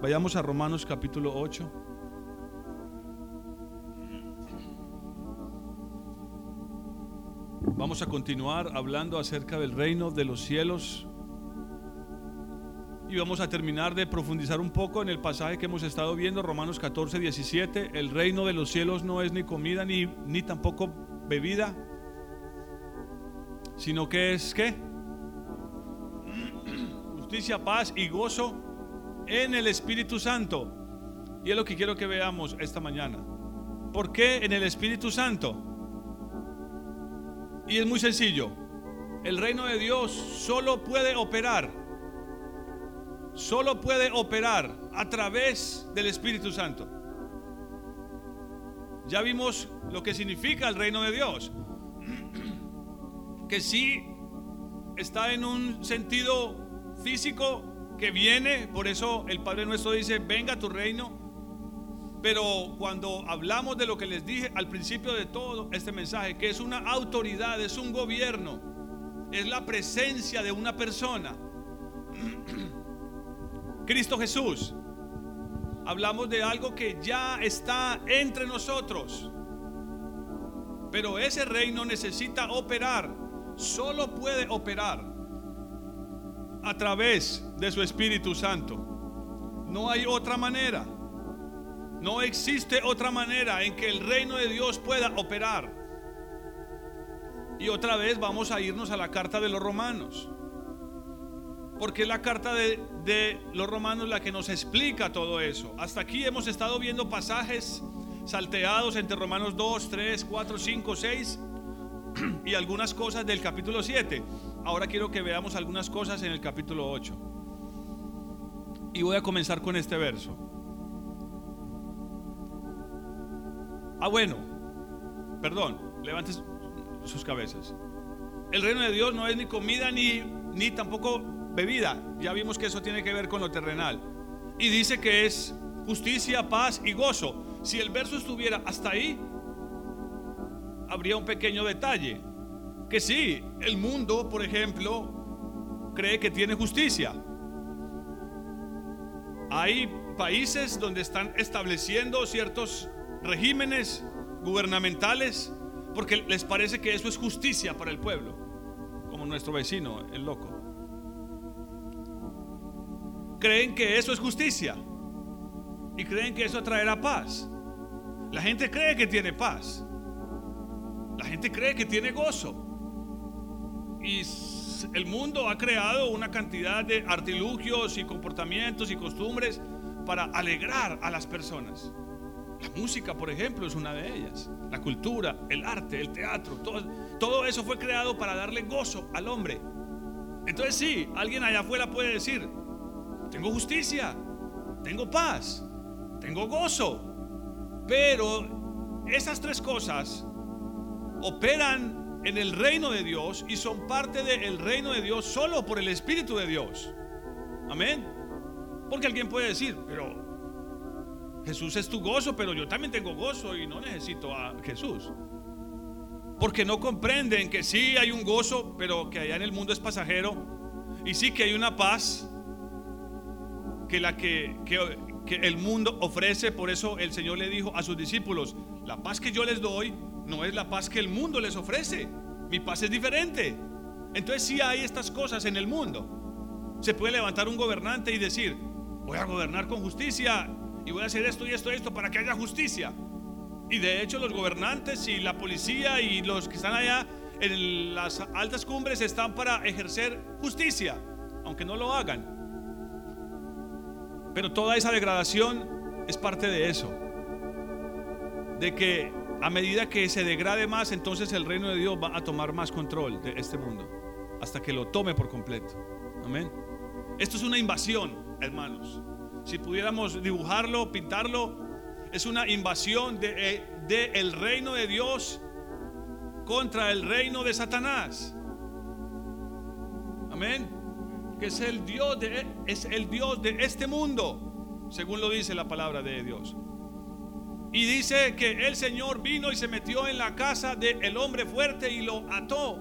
Vayamos 0.00 0.36
a 0.36 0.42
Romanos 0.42 0.86
capítulo 0.86 1.32
8. 1.34 1.72
Vamos 7.76 8.00
a 8.00 8.06
continuar 8.06 8.76
hablando 8.76 9.18
acerca 9.18 9.58
del 9.58 9.72
reino 9.72 10.12
de 10.12 10.24
los 10.24 10.42
cielos 10.42 11.08
y 13.08 13.16
vamos 13.16 13.40
a 13.40 13.48
terminar 13.48 13.96
de 13.96 14.06
profundizar 14.06 14.60
un 14.60 14.70
poco 14.70 15.02
en 15.02 15.08
el 15.08 15.20
pasaje 15.20 15.58
que 15.58 15.66
hemos 15.66 15.82
estado 15.82 16.14
viendo, 16.14 16.42
Romanos 16.42 16.78
14, 16.78 17.18
17. 17.18 17.98
El 17.98 18.10
reino 18.10 18.46
de 18.46 18.52
los 18.52 18.70
cielos 18.70 19.02
no 19.02 19.20
es 19.20 19.32
ni 19.32 19.42
comida 19.42 19.84
ni, 19.84 20.06
ni 20.06 20.42
tampoco 20.42 20.94
bebida, 21.26 21.74
sino 23.76 24.08
que 24.08 24.34
es 24.34 24.54
qué? 24.54 24.76
Justicia, 27.16 27.64
paz 27.64 27.92
y 27.96 28.08
gozo 28.08 28.67
en 29.28 29.54
el 29.54 29.66
Espíritu 29.66 30.18
Santo. 30.18 30.74
Y 31.44 31.50
es 31.50 31.56
lo 31.56 31.64
que 31.64 31.76
quiero 31.76 31.94
que 31.94 32.06
veamos 32.06 32.56
esta 32.58 32.80
mañana. 32.80 33.18
¿Por 33.92 34.12
qué 34.12 34.38
en 34.44 34.52
el 34.52 34.62
Espíritu 34.62 35.10
Santo? 35.10 35.64
Y 37.66 37.78
es 37.78 37.86
muy 37.86 38.00
sencillo. 38.00 38.50
El 39.24 39.38
reino 39.38 39.66
de 39.66 39.78
Dios 39.78 40.12
solo 40.12 40.82
puede 40.84 41.16
operar, 41.16 41.70
solo 43.34 43.80
puede 43.80 44.10
operar 44.12 44.78
a 44.94 45.08
través 45.08 45.88
del 45.94 46.06
Espíritu 46.06 46.50
Santo. 46.52 46.88
Ya 49.06 49.22
vimos 49.22 49.68
lo 49.90 50.02
que 50.02 50.14
significa 50.14 50.68
el 50.68 50.76
reino 50.76 51.02
de 51.02 51.12
Dios. 51.12 51.52
Que 53.48 53.62
sí 53.62 54.04
está 54.98 55.32
en 55.32 55.42
un 55.42 55.82
sentido 55.82 56.94
físico 57.02 57.62
que 57.98 58.10
viene, 58.10 58.68
por 58.68 58.88
eso 58.88 59.26
el 59.28 59.40
Padre 59.42 59.66
nuestro 59.66 59.92
dice, 59.92 60.18
venga 60.18 60.58
tu 60.58 60.68
reino. 60.68 61.10
Pero 62.22 62.76
cuando 62.78 63.24
hablamos 63.28 63.76
de 63.76 63.86
lo 63.86 63.98
que 63.98 64.06
les 64.06 64.24
dije 64.24 64.50
al 64.54 64.68
principio 64.68 65.12
de 65.12 65.26
todo 65.26 65.68
este 65.72 65.92
mensaje, 65.92 66.36
que 66.36 66.48
es 66.48 66.60
una 66.60 66.78
autoridad, 66.78 67.60
es 67.60 67.76
un 67.76 67.92
gobierno, 67.92 68.60
es 69.30 69.46
la 69.46 69.66
presencia 69.66 70.42
de 70.42 70.50
una 70.50 70.76
persona, 70.76 71.36
Cristo 73.86 74.18
Jesús, 74.18 74.74
hablamos 75.86 76.28
de 76.28 76.42
algo 76.42 76.74
que 76.74 76.98
ya 77.00 77.38
está 77.40 78.00
entre 78.06 78.46
nosotros. 78.46 79.30
Pero 80.90 81.18
ese 81.18 81.44
reino 81.44 81.84
necesita 81.84 82.50
operar, 82.50 83.14
solo 83.56 84.14
puede 84.14 84.46
operar 84.48 85.07
a 86.68 86.76
través 86.76 87.44
de 87.56 87.72
su 87.72 87.82
Espíritu 87.82 88.34
Santo. 88.34 88.76
No 89.66 89.90
hay 89.90 90.06
otra 90.06 90.36
manera. 90.36 90.84
No 92.00 92.22
existe 92.22 92.80
otra 92.84 93.10
manera 93.10 93.62
en 93.62 93.74
que 93.74 93.88
el 93.88 94.00
reino 94.00 94.36
de 94.36 94.48
Dios 94.48 94.78
pueda 94.78 95.12
operar. 95.16 95.74
Y 97.58 97.68
otra 97.68 97.96
vez 97.96 98.18
vamos 98.20 98.50
a 98.52 98.60
irnos 98.60 98.90
a 98.90 98.96
la 98.96 99.10
carta 99.10 99.40
de 99.40 99.48
los 99.48 99.60
romanos. 99.60 100.28
Porque 101.78 102.02
es 102.02 102.08
la 102.08 102.22
carta 102.22 102.54
de, 102.54 102.80
de, 103.04 103.40
los 103.52 103.68
romanos 103.68 104.08
la 104.08 104.20
que 104.20 104.32
nos 104.32 104.48
explica 104.48 105.12
todo 105.12 105.40
eso. 105.40 105.74
Hasta 105.78 106.00
aquí 106.00 106.24
hemos 106.24 106.46
estado 106.46 106.78
viendo 106.78 107.08
pasajes 107.08 107.82
salteados 108.24 108.96
entre 108.96 109.16
Romanos 109.16 109.56
2, 109.56 109.90
3, 109.90 110.24
4, 110.24 110.58
5, 110.58 110.96
6 110.96 111.38
y 112.44 112.54
algunas 112.54 112.94
cosas 112.94 113.24
del 113.26 113.40
capítulo 113.40 113.82
7. 113.82 114.22
Ahora 114.68 114.86
quiero 114.86 115.10
que 115.10 115.22
veamos 115.22 115.54
algunas 115.54 115.88
cosas 115.88 116.22
en 116.22 116.30
el 116.30 116.42
capítulo 116.42 116.90
8. 116.90 117.16
Y 118.92 119.00
voy 119.00 119.16
a 119.16 119.22
comenzar 119.22 119.62
con 119.62 119.76
este 119.76 119.96
verso. 119.96 120.36
Ah, 123.98 124.08
bueno, 124.08 124.36
perdón, 125.40 125.78
levanten 126.02 126.34
sus 127.02 127.24
cabezas. 127.24 127.74
El 128.52 128.60
reino 128.60 128.82
de 128.82 128.92
Dios 128.92 129.14
no 129.14 129.26
es 129.26 129.38
ni 129.38 129.46
comida 129.46 129.90
ni, 129.90 130.20
ni 130.52 130.70
tampoco 130.70 131.22
bebida. 131.54 132.02
Ya 132.20 132.34
vimos 132.34 132.58
que 132.58 132.66
eso 132.66 132.82
tiene 132.82 133.02
que 133.02 133.14
ver 133.14 133.26
con 133.26 133.40
lo 133.40 133.50
terrenal. 133.50 134.02
Y 134.58 134.68
dice 134.68 135.00
que 135.00 135.24
es 135.24 135.54
justicia, 135.86 136.46
paz 136.50 136.82
y 136.84 136.92
gozo. 136.92 137.58
Si 137.62 137.80
el 137.80 137.88
verso 137.88 138.18
estuviera 138.18 138.60
hasta 138.66 138.90
ahí, 138.90 139.18
habría 140.90 141.16
un 141.16 141.24
pequeño 141.24 141.64
detalle. 141.64 142.27
Que 142.88 143.00
sí, 143.00 143.44
el 143.60 143.76
mundo, 143.76 144.28
por 144.28 144.42
ejemplo, 144.42 145.92
cree 145.94 146.18
que 146.18 146.30
tiene 146.30 146.54
justicia. 146.54 147.12
Hay 149.50 149.88
países 150.16 150.78
donde 150.78 151.00
están 151.00 151.32
estableciendo 151.36 152.24
ciertos 152.26 152.88
regímenes 153.22 154.04
gubernamentales 154.42 155.52
porque 155.94 156.18
les 156.28 156.44
parece 156.44 156.80
que 156.80 156.94
eso 156.94 157.08
es 157.08 157.16
justicia 157.16 157.76
para 157.76 157.90
el 157.90 157.98
pueblo, 157.98 158.36
como 159.10 159.26
nuestro 159.26 159.52
vecino, 159.52 160.06
el 160.12 160.24
loco. 160.24 160.48
Creen 163.40 163.74
que 163.74 163.98
eso 163.98 164.12
es 164.12 164.18
justicia 164.18 164.76
y 165.96 166.04
creen 166.04 166.34
que 166.34 166.44
eso 166.44 166.62
traerá 166.62 167.00
paz. 167.00 167.50
La 168.32 168.42
gente 168.42 168.70
cree 168.70 168.94
que 168.96 169.06
tiene 169.06 169.32
paz. 169.32 169.84
La 171.18 171.24
gente 171.24 171.50
cree 171.50 171.74
que 171.74 171.84
tiene 171.84 172.12
gozo. 172.12 172.67
Y 174.02 174.22
el 174.94 175.06
mundo 175.06 175.48
ha 175.48 175.58
creado 175.58 176.10
una 176.10 176.30
cantidad 176.30 176.84
de 176.84 177.04
artilugios 177.06 177.98
y 177.98 178.04
comportamientos 178.04 178.90
y 178.90 178.96
costumbres 178.96 179.60
para 180.06 180.24
alegrar 180.24 180.98
a 181.02 181.10
las 181.10 181.26
personas. 181.26 181.92
La 182.60 182.70
música, 182.70 183.14
por 183.14 183.30
ejemplo, 183.30 183.66
es 183.66 183.74
una 183.74 183.92
de 183.92 184.16
ellas. 184.16 184.50
La 184.70 184.80
cultura, 184.80 185.36
el 185.48 185.64
arte, 185.64 186.00
el 186.00 186.12
teatro, 186.12 186.56
todo, 187.18 187.46
eso 187.46 187.62
fue 187.62 187.78
creado 187.78 188.18
para 188.18 188.34
darle 188.34 188.62
gozo 188.62 189.08
al 189.14 189.28
hombre. 189.28 189.60
Entonces 190.46 190.74
sí, 190.74 191.08
alguien 191.14 191.44
allá 191.44 191.60
afuera 191.60 191.90
puede 191.90 192.14
decir, 192.14 192.48
tengo 193.30 193.50
justicia, 193.50 194.16
tengo 194.82 195.10
paz, 195.10 195.64
tengo 196.20 196.48
gozo. 196.48 197.04
Pero 197.86 199.04
esas 199.06 199.40
tres 199.40 199.60
cosas 199.60 200.26
operan 201.22 201.97
en 202.24 202.38
el 202.38 202.52
reino 202.52 202.90
de 202.90 203.02
Dios 203.02 203.44
y 203.48 203.56
son 203.56 203.86
parte 203.86 204.22
del 204.22 204.58
reino 204.58 204.92
de 204.92 205.02
Dios 205.02 205.24
solo 205.24 205.64
por 205.64 205.78
el 205.78 205.88
Espíritu 205.88 206.36
de 206.36 206.46
Dios. 206.46 206.92
Amén. 207.70 208.06
Porque 208.90 209.06
alguien 209.06 209.28
puede 209.28 209.48
decir, 209.48 209.76
pero 209.86 211.42
Jesús 211.44 211.76
es 211.76 211.88
tu 211.88 212.00
gozo, 212.00 212.34
pero 212.34 212.52
yo 212.54 212.66
también 212.66 212.90
tengo 212.90 213.14
gozo 213.14 213.56
y 213.56 213.66
no 213.66 213.80
necesito 213.80 214.34
a 214.34 214.54
Jesús. 214.62 215.12
Porque 216.40 216.64
no 216.64 216.78
comprenden 216.78 217.50
que 217.50 217.62
sí 217.62 217.96
hay 217.96 218.10
un 218.10 218.22
gozo, 218.22 218.76
pero 218.78 219.10
que 219.10 219.20
allá 219.20 219.36
en 219.36 219.42
el 219.42 219.52
mundo 219.52 219.72
es 219.72 219.80
pasajero. 219.80 220.36
Y 221.04 221.14
sí 221.14 221.32
que 221.32 221.44
hay 221.44 221.54
una 221.54 221.76
paz 221.76 222.30
que 223.88 224.00
la 224.00 224.16
que, 224.16 224.56
que, 224.64 224.98
que 225.26 225.36
el 225.36 225.56
mundo 225.56 225.98
ofrece. 226.00 226.52
Por 226.52 226.70
eso 226.70 226.98
el 226.98 227.12
Señor 227.12 227.38
le 227.38 227.48
dijo 227.48 227.74
a 227.74 227.82
sus 227.82 227.96
discípulos, 227.96 228.56
la 228.84 229.02
paz 229.02 229.20
que 229.20 229.32
yo 229.32 229.44
les 229.44 229.60
doy 229.60 229.94
no 230.28 230.44
es 230.44 230.54
la 230.54 230.68
paz 230.68 230.88
que 230.88 230.98
el 230.98 231.08
mundo 231.08 231.40
les 231.40 231.56
ofrece. 231.56 232.06
Mi 232.50 232.60
paz 232.60 232.82
es 232.82 232.90
diferente. 232.90 233.56
Entonces 234.14 234.42
sí 234.42 234.60
hay 234.60 234.80
estas 234.80 235.10
cosas 235.10 235.44
en 235.46 235.56
el 235.56 235.66
mundo. 235.66 236.76
Se 236.80 236.94
puede 236.94 237.14
levantar 237.14 237.48
un 237.48 237.56
gobernante 237.56 238.12
y 238.12 238.18
decir, 238.18 238.54
voy 238.54 239.18
a 239.18 239.24
gobernar 239.24 239.66
con 239.66 239.82
justicia 239.82 240.48
y 240.84 240.90
voy 240.90 241.02
a 241.02 241.06
hacer 241.06 241.24
esto 241.24 241.46
y 241.46 241.52
esto 241.52 241.72
y 241.72 241.76
esto 241.76 241.92
para 241.92 242.10
que 242.10 242.18
haya 242.18 242.34
justicia. 242.34 242.92
Y 243.70 243.78
de 243.78 244.02
hecho 244.02 244.18
los 244.18 244.32
gobernantes 244.32 245.08
y 245.08 245.18
la 245.18 245.36
policía 245.36 246.00
y 246.00 246.22
los 246.22 246.48
que 246.48 246.56
están 246.56 246.74
allá 246.74 247.06
en 247.40 247.94
las 247.94 248.20
altas 248.34 248.64
cumbres 248.66 249.00
están 249.00 249.34
para 249.34 249.64
ejercer 249.64 250.22
justicia, 250.40 250.96
aunque 251.44 251.64
no 251.64 251.76
lo 251.76 251.92
hagan. 251.92 252.36
Pero 254.34 254.52
toda 254.52 254.76
esa 254.76 254.92
degradación 254.92 256.04
es 256.06 256.16
parte 256.16 256.48
de 256.48 256.68
eso. 256.68 256.92
De 258.60 258.74
que 258.74 259.12
a 259.40 259.50
medida 259.50 259.88
que 259.88 260.08
se 260.08 260.24
degrade 260.24 260.66
más, 260.66 260.92
entonces 260.92 261.32
el 261.32 261.44
reino 261.44 261.68
de 261.68 261.76
Dios 261.76 261.96
va 262.02 262.16
a 262.16 262.22
tomar 262.22 262.52
más 262.52 262.72
control 262.72 263.22
de 263.22 263.34
este 263.36 263.56
mundo. 263.56 263.88
Hasta 264.40 264.60
que 264.60 264.72
lo 264.72 264.88
tome 264.88 265.14
por 265.14 265.28
completo. 265.28 265.74
Amén. 266.24 266.50
Esto 267.18 267.36
es 267.36 267.42
una 267.42 267.58
invasión, 267.58 268.36
hermanos. 268.40 269.02
Si 269.44 269.58
pudiéramos 269.58 270.22
dibujarlo, 270.22 270.90
pintarlo, 270.92 271.58
es 272.12 272.26
una 272.26 272.48
invasión 272.48 273.18
de, 273.20 273.64
de 273.86 274.06
el 274.14 274.32
reino 274.32 274.74
de 274.74 274.86
Dios 274.86 275.40
contra 276.44 276.90
el 276.90 277.08
reino 277.08 277.44
de 277.44 277.54
Satanás. 277.54 278.34
Amén. 280.30 280.68
Que 281.38 281.46
es 281.46 281.60
el 281.60 281.84
Dios 281.84 282.18
de 282.18 282.46
es 282.66 282.84
el 282.84 283.08
Dios 283.08 283.40
de 283.42 283.56
este 283.60 283.86
mundo, 283.86 284.88
según 284.90 285.20
lo 285.20 285.30
dice 285.30 285.54
la 285.54 285.68
palabra 285.68 286.02
de 286.02 286.22
Dios. 286.22 286.56
Y 287.72 287.84
dice 287.84 288.34
que 288.34 288.66
el 288.66 288.76
Señor 288.76 289.20
vino 289.20 289.52
y 289.52 289.56
se 289.56 289.68
metió 289.68 290.08
en 290.08 290.18
la 290.18 290.34
casa 290.34 290.74
del 290.74 291.16
hombre 291.16 291.44
fuerte 291.44 291.92
y 291.92 292.02
lo 292.02 292.24
ató. 292.32 292.78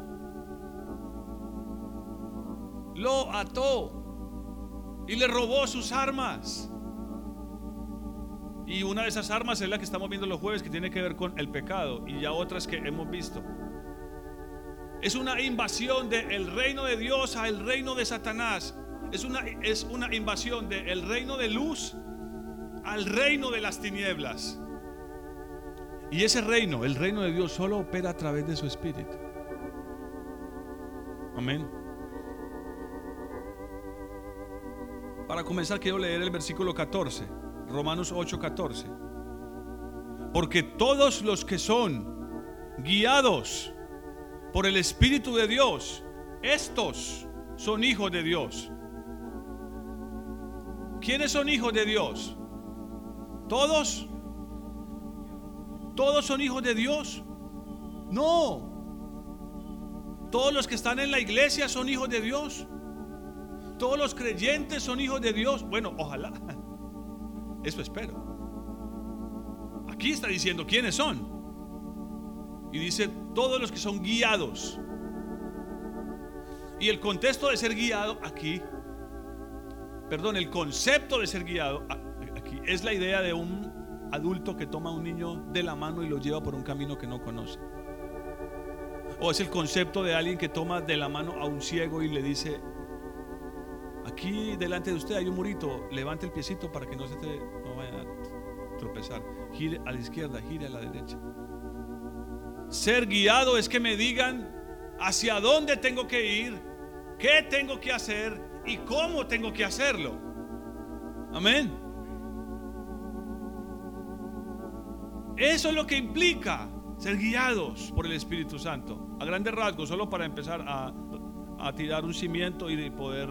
Lo 2.96 3.32
ató 3.32 5.06
y 5.08 5.16
le 5.16 5.28
robó 5.28 5.68
sus 5.68 5.92
armas. 5.92 6.72
Y 8.66 8.84
una 8.84 9.04
de 9.04 9.10
esas 9.10 9.30
armas 9.30 9.62
es 9.62 9.70
la 9.70 9.78
que 9.78 9.84
estamos 9.84 10.10
viendo 10.10 10.28
los 10.28 10.40
jueves 10.40 10.64
que 10.64 10.70
tiene 10.70 10.90
que 10.90 11.02
ver 11.02 11.16
con 11.16 11.38
el 11.40 11.50
pecado 11.50 12.06
y 12.08 12.22
ya 12.22 12.32
otras 12.32 12.68
que 12.68 12.78
hemos 12.78 13.10
visto. 13.10 13.44
Es 15.02 15.16
una 15.16 15.40
invasión 15.42 16.10
del 16.10 16.52
reino 16.52 16.84
de 16.84 16.98
Dios 16.98 17.36
al 17.36 17.60
reino 17.66 17.94
de 17.94 18.06
Satanás. 18.06 18.78
Es 19.12 19.24
una, 19.24 19.40
es 19.64 19.84
una 19.84 20.14
invasión 20.14 20.70
del 20.70 21.08
reino 21.08 21.38
de 21.38 21.50
luz 21.50 21.96
al 22.84 23.06
reino 23.06 23.52
de 23.52 23.62
las 23.62 23.80
tinieblas. 23.80 24.60
Y 26.12 26.24
ese 26.24 26.42
reino, 26.42 26.86
el 26.86 26.96
reino 26.96 27.22
de 27.22 27.32
Dios, 27.32 27.52
solo 27.52 27.80
opera 27.80 28.12
a 28.12 28.18
través 28.18 28.48
de 28.48 28.56
su 28.56 28.66
espíritu. 28.66 29.18
Amén. 31.36 31.70
Para 35.28 35.44
comenzar, 35.44 35.80
quiero 35.80 35.98
leer 35.98 36.22
el 36.22 36.32
versículo 36.32 36.74
14, 36.74 37.28
Romanos 37.68 38.14
8, 38.16 38.40
14. 38.40 38.88
Porque 40.34 40.64
todos 40.64 41.22
los 41.22 41.44
que 41.44 41.60
son 41.60 42.16
guiados 42.80 43.74
por 44.54 44.66
el 44.66 44.78
Espíritu 44.78 45.36
de 45.36 45.48
Dios, 45.48 46.04
estos 46.42 47.28
son 47.58 47.84
hijos 47.84 48.12
de 48.12 48.24
Dios. 48.24 48.72
¿Quiénes 51.02 51.32
son 51.32 51.50
hijos 51.50 51.74
de 51.74 51.86
Dios? 51.86 52.38
¿Todos? 53.50 54.08
¿Todos 55.98 56.26
son 56.28 56.40
hijos 56.42 56.62
de 56.62 56.76
Dios? 56.76 57.24
No. 58.12 58.78
Todos 60.32 60.54
los 60.54 60.68
que 60.68 60.76
están 60.76 61.00
en 61.00 61.10
la 61.10 61.20
iglesia 61.20 61.68
son 61.68 61.90
hijos 61.90 62.08
de 62.08 62.22
Dios. 62.22 62.68
Todos 63.80 63.98
los 63.98 64.14
creyentes 64.14 64.84
son 64.84 65.02
hijos 65.02 65.20
de 65.22 65.34
Dios. 65.34 65.64
Bueno, 65.64 65.96
ojalá. 65.98 66.32
Eso 67.64 67.82
espero. 67.82 68.14
Aquí 69.90 70.12
está 70.12 70.28
diciendo 70.28 70.68
quiénes 70.68 70.94
son. 70.94 71.36
Y 72.72 72.78
dice 72.78 73.10
todos 73.34 73.60
los 73.60 73.72
que 73.72 73.80
son 73.80 74.04
guiados. 74.04 74.80
Y 76.80 76.90
el 76.90 77.00
contexto 77.00 77.50
de 77.50 77.58
ser 77.58 77.74
guiado 77.74 78.20
aquí, 78.24 78.62
perdón, 80.12 80.38
el 80.38 80.52
concepto 80.52 81.18
de 81.18 81.26
ser 81.26 81.44
guiado 81.44 81.88
aquí 82.36 82.62
es 82.68 82.84
la 82.84 82.94
idea 82.94 83.22
de 83.22 83.34
un 83.34 83.67
adulto 84.12 84.56
que 84.56 84.68
toma 84.68 84.90
a 84.90 84.94
un 84.94 85.04
niño 85.04 85.46
de 85.52 85.64
la 85.64 85.76
mano 85.76 86.04
y 86.04 86.10
lo 86.10 86.18
lleva 86.18 86.42
por 86.42 86.56
un 86.56 86.64
camino 86.64 86.98
que 86.98 87.08
no 87.08 87.22
conoce. 87.22 87.60
O 89.20 89.32
es 89.32 89.40
el 89.40 89.50
concepto 89.50 90.04
de 90.04 90.14
alguien 90.14 90.38
que 90.38 90.50
toma 90.50 90.82
de 90.82 90.98
la 90.98 91.10
mano 91.10 91.34
a 91.34 91.46
un 91.46 91.62
ciego 91.62 92.02
y 92.02 92.10
le 92.10 92.22
dice, 92.22 92.62
aquí 94.06 94.56
delante 94.58 94.92
de 94.92 94.98
usted 94.98 95.16
hay 95.16 95.28
un 95.28 95.36
murito, 95.36 95.88
levante 95.92 96.26
el 96.26 96.32
piecito 96.32 96.72
para 96.72 96.86
que 96.86 96.96
no 96.96 97.08
se 97.08 97.16
te 97.16 97.40
vaya 97.76 98.02
a 98.02 98.78
tropezar. 98.78 99.22
Gire 99.54 99.82
a 99.86 99.92
la 99.92 100.00
izquierda, 100.00 100.42
gire 100.42 100.68
a 100.68 100.70
la 100.70 100.80
derecha. 100.80 101.18
Ser 102.70 103.08
guiado 103.08 103.58
es 103.58 103.70
que 103.70 103.80
me 103.80 103.96
digan 103.96 104.54
hacia 105.00 105.40
dónde 105.40 105.78
tengo 105.78 106.08
que 106.08 106.26
ir, 106.26 106.62
qué 107.18 107.46
tengo 107.50 107.80
que 107.80 107.92
hacer 107.92 108.40
y 108.66 108.78
cómo 108.78 109.26
tengo 109.26 109.54
que 109.54 109.66
hacerlo. 109.66 110.20
Amén. 111.34 111.87
Eso 115.38 115.70
es 115.70 115.76
lo 115.76 115.86
que 115.86 115.98
implica 115.98 116.68
ser 116.98 117.18
guiados 117.18 117.92
por 117.96 118.06
el 118.06 118.14
Espíritu 118.14 118.58
Santo. 118.58 119.18
A 119.20 119.26
grandes 119.26 119.54
rasgos, 119.54 119.90
solo 119.90 120.10
para 120.10 120.26
empezar 120.26 120.66
a, 120.68 120.94
tirar 121.76 122.06
un 122.06 122.14
cimiento 122.14 122.70
y 122.70 122.90
poder 122.92 123.30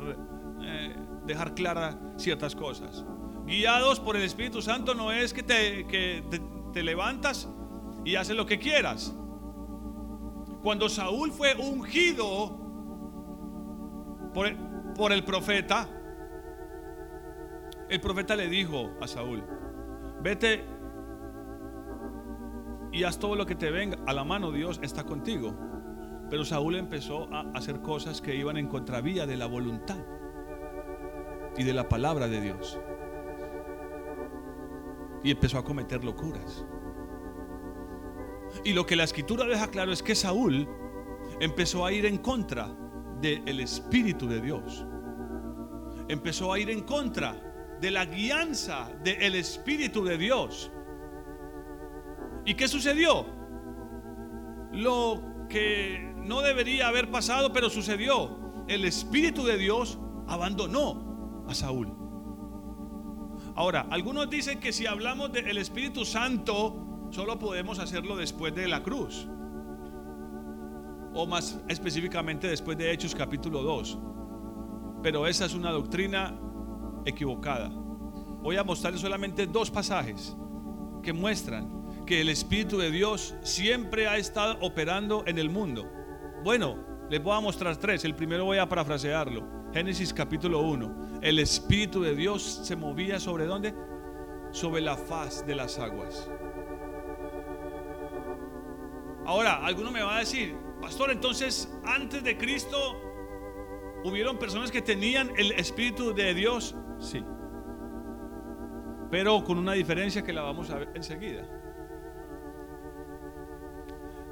eh, 0.62 0.96
dejar 1.24 1.54
claras 1.54 1.96
ciertas 2.16 2.54
cosas. 2.54 3.04
Guiados 3.46 4.00
por 4.00 4.16
el 4.16 4.22
Espíritu 4.22 4.60
Santo 4.62 4.94
no 4.94 5.12
es 5.12 5.32
que 5.32 5.42
te, 5.42 5.84
te 6.72 6.82
levantas 6.82 7.48
y 8.04 8.16
haces 8.16 8.36
lo 8.36 8.46
que 8.46 8.58
quieras. 8.58 9.14
Cuando 10.62 10.88
Saúl 10.88 11.32
fue 11.32 11.54
ungido 11.54 12.58
por 14.34 14.46
por 14.96 15.12
el 15.12 15.24
profeta, 15.24 15.88
el 17.88 18.00
profeta 18.00 18.34
le 18.34 18.48
dijo 18.48 18.90
a 19.00 19.06
Saúl, 19.06 19.44
vete 20.22 20.64
y 22.96 23.04
haz 23.04 23.18
todo 23.18 23.36
lo 23.36 23.44
que 23.44 23.54
te 23.54 23.70
venga. 23.70 23.98
A 24.06 24.14
la 24.14 24.24
mano 24.24 24.50
Dios 24.50 24.80
está 24.82 25.04
contigo. 25.04 25.54
Pero 26.30 26.46
Saúl 26.46 26.76
empezó 26.76 27.32
a 27.32 27.42
hacer 27.54 27.82
cosas 27.82 28.22
que 28.22 28.34
iban 28.34 28.56
en 28.56 28.68
contravía 28.68 29.26
de 29.26 29.36
la 29.36 29.44
voluntad 29.44 29.98
y 31.58 31.62
de 31.62 31.74
la 31.74 31.90
palabra 31.90 32.26
de 32.26 32.40
Dios. 32.40 32.80
Y 35.22 35.30
empezó 35.30 35.58
a 35.58 35.64
cometer 35.64 36.04
locuras. 36.04 36.64
Y 38.64 38.72
lo 38.72 38.86
que 38.86 38.96
la 38.96 39.04
escritura 39.04 39.44
deja 39.44 39.68
claro 39.68 39.92
es 39.92 40.02
que 40.02 40.14
Saúl 40.14 40.66
empezó 41.38 41.84
a 41.84 41.92
ir 41.92 42.06
en 42.06 42.16
contra 42.16 42.74
del 43.20 43.60
Espíritu 43.60 44.26
de 44.26 44.40
Dios. 44.40 44.86
Empezó 46.08 46.50
a 46.50 46.58
ir 46.58 46.70
en 46.70 46.80
contra 46.80 47.76
de 47.78 47.90
la 47.90 48.06
guianza 48.06 48.90
del 49.04 49.34
Espíritu 49.34 50.02
de 50.02 50.16
Dios. 50.16 50.72
¿Y 52.46 52.54
qué 52.54 52.68
sucedió? 52.68 53.26
Lo 54.72 55.20
que 55.50 56.14
no 56.16 56.40
debería 56.40 56.88
haber 56.88 57.10
pasado, 57.10 57.52
pero 57.52 57.68
sucedió. 57.68 58.64
El 58.68 58.84
Espíritu 58.86 59.44
de 59.44 59.58
Dios 59.58 59.98
abandonó 60.26 61.44
a 61.48 61.54
Saúl. 61.54 61.92
Ahora, 63.54 63.86
algunos 63.90 64.30
dicen 64.30 64.60
que 64.60 64.72
si 64.72 64.86
hablamos 64.86 65.32
del 65.32 65.58
Espíritu 65.58 66.04
Santo, 66.04 66.86
Solo 67.10 67.38
podemos 67.38 67.78
hacerlo 67.78 68.16
después 68.16 68.54
de 68.54 68.68
la 68.68 68.82
cruz. 68.82 69.26
O 71.14 71.26
más 71.26 71.60
específicamente 71.68 72.48
después 72.48 72.76
de 72.76 72.92
Hechos 72.92 73.14
capítulo 73.14 73.62
2. 73.62 73.98
Pero 75.02 75.26
esa 75.26 75.46
es 75.46 75.54
una 75.54 75.70
doctrina 75.70 76.38
equivocada. 77.04 77.70
Voy 77.70 78.56
a 78.56 78.64
mostrarles 78.64 79.00
solamente 79.00 79.46
dos 79.46 79.70
pasajes 79.70 80.36
que 81.02 81.12
muestran 81.12 81.75
que 82.06 82.20
el 82.20 82.28
Espíritu 82.28 82.78
de 82.78 82.90
Dios 82.90 83.34
siempre 83.42 84.06
ha 84.06 84.16
estado 84.16 84.56
operando 84.60 85.24
en 85.26 85.38
el 85.38 85.50
mundo. 85.50 85.90
Bueno, 86.44 86.78
les 87.10 87.22
voy 87.22 87.36
a 87.36 87.40
mostrar 87.40 87.76
tres. 87.76 88.04
El 88.04 88.14
primero 88.14 88.44
voy 88.44 88.58
a 88.58 88.68
parafrasearlo. 88.68 89.46
Génesis 89.74 90.14
capítulo 90.14 90.60
1. 90.60 91.20
El 91.20 91.40
Espíritu 91.40 92.00
de 92.00 92.14
Dios 92.14 92.60
se 92.62 92.76
movía 92.76 93.18
sobre 93.18 93.44
dónde? 93.44 93.74
Sobre 94.52 94.80
la 94.80 94.96
faz 94.96 95.44
de 95.44 95.56
las 95.56 95.78
aguas. 95.78 96.30
Ahora, 99.26 99.66
alguno 99.66 99.90
me 99.90 100.02
va 100.02 100.16
a 100.16 100.18
decir, 100.20 100.56
pastor, 100.80 101.10
entonces 101.10 101.68
antes 101.84 102.22
de 102.22 102.38
Cristo 102.38 102.78
hubieron 104.04 104.38
personas 104.38 104.70
que 104.70 104.80
tenían 104.80 105.32
el 105.36 105.52
Espíritu 105.52 106.14
de 106.14 106.32
Dios. 106.32 106.76
Sí. 107.00 107.24
Pero 109.10 109.42
con 109.42 109.58
una 109.58 109.72
diferencia 109.72 110.22
que 110.22 110.32
la 110.32 110.42
vamos 110.42 110.70
a 110.70 110.78
ver 110.78 110.92
enseguida. 110.94 111.55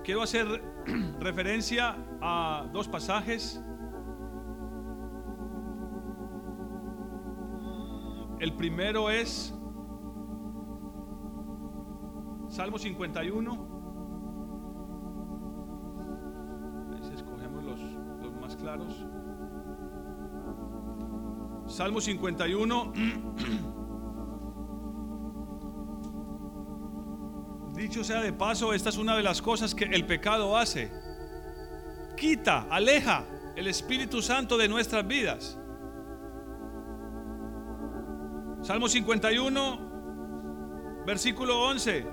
Quiero 0.05 0.23
hacer 0.23 0.63
referencia 1.19 1.97
a 2.21 2.69
dos 2.73 2.89
pasajes. 2.89 3.61
El 8.39 8.53
primero 8.55 9.11
es 9.11 9.55
Salmo 12.49 12.79
51. 12.79 13.75
claros. 18.65 19.05
Salmo 21.67 22.01
51. 22.01 22.93
Sea 28.03 28.23
de 28.23 28.33
paso, 28.33 28.75
esta 28.75 28.89
es 28.89 28.97
una 28.97 29.17
de 29.17 29.23
las 29.23 29.41
cosas 29.41 29.73
que 29.75 29.85
el 29.85 30.05
pecado 30.05 30.57
hace. 30.57 30.91
Quita, 32.17 32.67
aleja 32.69 33.25
el 33.55 33.69
Espíritu 33.69 34.21
Santo 34.21 34.57
de 34.57 34.69
nuestras 34.69 35.07
vidas. 35.07 35.57
Salmo 38.63 38.89
51, 38.89 41.05
versículo 41.07 41.61
11. 41.61 42.05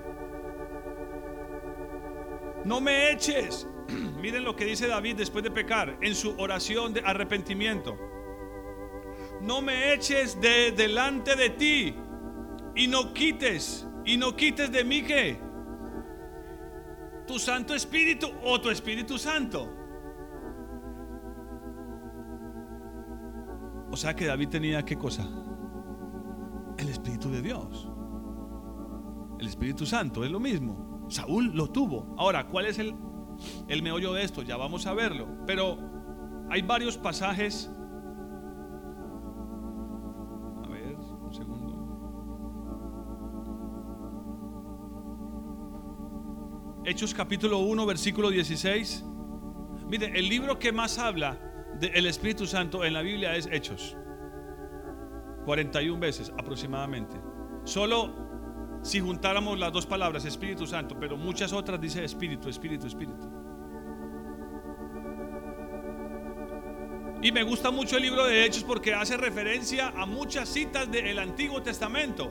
No 2.64 2.80
me 2.80 3.10
eches 3.10 3.66
Miren 4.20 4.44
lo 4.44 4.56
que 4.56 4.64
dice 4.64 4.86
David 4.86 5.16
después 5.16 5.44
de 5.44 5.50
pecar 5.50 5.96
en 6.00 6.14
su 6.14 6.34
oración 6.38 6.92
de 6.92 7.02
arrepentimiento. 7.04 7.98
No 9.40 9.60
me 9.60 9.92
eches 9.92 10.40
de 10.40 10.72
delante 10.72 11.36
de 11.36 11.50
ti 11.50 11.94
y 12.74 12.86
no 12.86 13.12
quites 13.12 13.86
y 14.04 14.16
no 14.16 14.36
quites 14.36 14.70
de 14.70 14.84
mí 14.84 15.02
que 15.02 15.38
tu 17.32 17.38
Santo 17.38 17.74
Espíritu 17.74 18.30
o 18.44 18.60
tu 18.60 18.68
Espíritu 18.68 19.16
Santo. 19.16 19.66
O 23.90 23.96
sea 23.96 24.14
que 24.14 24.26
David 24.26 24.48
tenía 24.50 24.84
qué 24.84 24.98
cosa? 24.98 25.26
El 26.76 26.90
Espíritu 26.90 27.30
de 27.30 27.40
Dios. 27.40 27.88
El 29.40 29.46
Espíritu 29.46 29.86
Santo 29.86 30.24
es 30.24 30.30
lo 30.30 30.40
mismo. 30.40 31.06
Saúl 31.08 31.52
lo 31.54 31.70
tuvo. 31.70 32.14
Ahora, 32.18 32.48
¿cuál 32.48 32.66
es 32.66 32.78
el, 32.78 32.94
el 33.66 33.82
meollo 33.82 34.12
de 34.12 34.24
esto? 34.24 34.42
Ya 34.42 34.58
vamos 34.58 34.86
a 34.86 34.92
verlo. 34.92 35.26
Pero 35.46 35.78
hay 36.50 36.60
varios 36.60 36.98
pasajes. 36.98 37.70
Hechos 46.92 47.14
capítulo 47.14 47.60
1, 47.60 47.86
versículo 47.86 48.28
16. 48.28 49.02
Mire, 49.88 50.12
el 50.14 50.28
libro 50.28 50.58
que 50.58 50.72
más 50.72 50.98
habla 50.98 51.38
del 51.80 52.04
Espíritu 52.04 52.46
Santo 52.46 52.84
en 52.84 52.92
la 52.92 53.00
Biblia 53.00 53.34
es 53.34 53.48
Hechos. 53.50 53.96
41 55.46 55.98
veces 55.98 56.30
aproximadamente. 56.38 57.18
Solo 57.64 58.78
si 58.82 59.00
juntáramos 59.00 59.58
las 59.58 59.72
dos 59.72 59.86
palabras, 59.86 60.26
Espíritu 60.26 60.66
Santo, 60.66 60.94
pero 61.00 61.16
muchas 61.16 61.54
otras 61.54 61.80
dice 61.80 62.04
Espíritu, 62.04 62.50
Espíritu, 62.50 62.86
Espíritu. 62.86 63.26
Y 67.22 67.32
me 67.32 67.42
gusta 67.42 67.70
mucho 67.70 67.96
el 67.96 68.02
libro 68.02 68.26
de 68.26 68.44
Hechos 68.44 68.64
porque 68.64 68.92
hace 68.92 69.16
referencia 69.16 69.94
a 69.96 70.04
muchas 70.04 70.46
citas 70.46 70.92
del 70.92 71.18
Antiguo 71.18 71.62
Testamento 71.62 72.30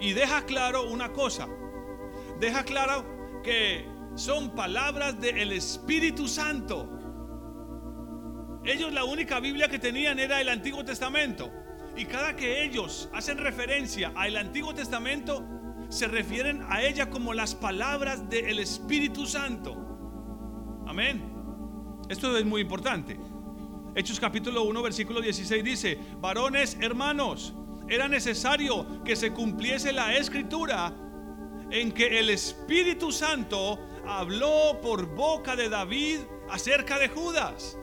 y 0.00 0.14
deja 0.14 0.44
claro 0.46 0.82
una 0.90 1.12
cosa. 1.12 1.46
Deja 2.40 2.64
claro 2.64 3.13
que 3.44 3.86
son 4.16 4.50
palabras 4.54 5.20
del 5.20 5.52
Espíritu 5.52 6.26
Santo. 6.26 6.88
Ellos 8.64 8.92
la 8.92 9.04
única 9.04 9.38
Biblia 9.38 9.68
que 9.68 9.78
tenían 9.78 10.18
era 10.18 10.40
el 10.40 10.48
Antiguo 10.48 10.84
Testamento. 10.84 11.52
Y 11.96 12.06
cada 12.06 12.34
que 12.34 12.64
ellos 12.64 13.08
hacen 13.12 13.38
referencia 13.38 14.12
al 14.16 14.36
Antiguo 14.36 14.74
Testamento, 14.74 15.44
se 15.90 16.08
refieren 16.08 16.64
a 16.68 16.82
ella 16.82 17.10
como 17.10 17.34
las 17.34 17.54
palabras 17.54 18.28
del 18.28 18.58
Espíritu 18.58 19.26
Santo. 19.26 19.76
Amén. 20.86 21.22
Esto 22.08 22.36
es 22.36 22.44
muy 22.44 22.62
importante. 22.62 23.20
Hechos 23.94 24.18
capítulo 24.18 24.64
1, 24.64 24.82
versículo 24.82 25.20
16 25.20 25.62
dice, 25.62 25.98
varones 26.20 26.76
hermanos, 26.80 27.54
era 27.88 28.08
necesario 28.08 29.04
que 29.04 29.14
se 29.14 29.32
cumpliese 29.32 29.92
la 29.92 30.16
escritura 30.16 31.03
en 31.70 31.92
que 31.92 32.18
el 32.18 32.30
Espíritu 32.30 33.12
Santo 33.12 33.78
habló 34.06 34.80
por 34.82 35.06
boca 35.14 35.56
de 35.56 35.68
David 35.68 36.20
acerca 36.50 36.98
de 36.98 37.08
Judas. 37.08 37.78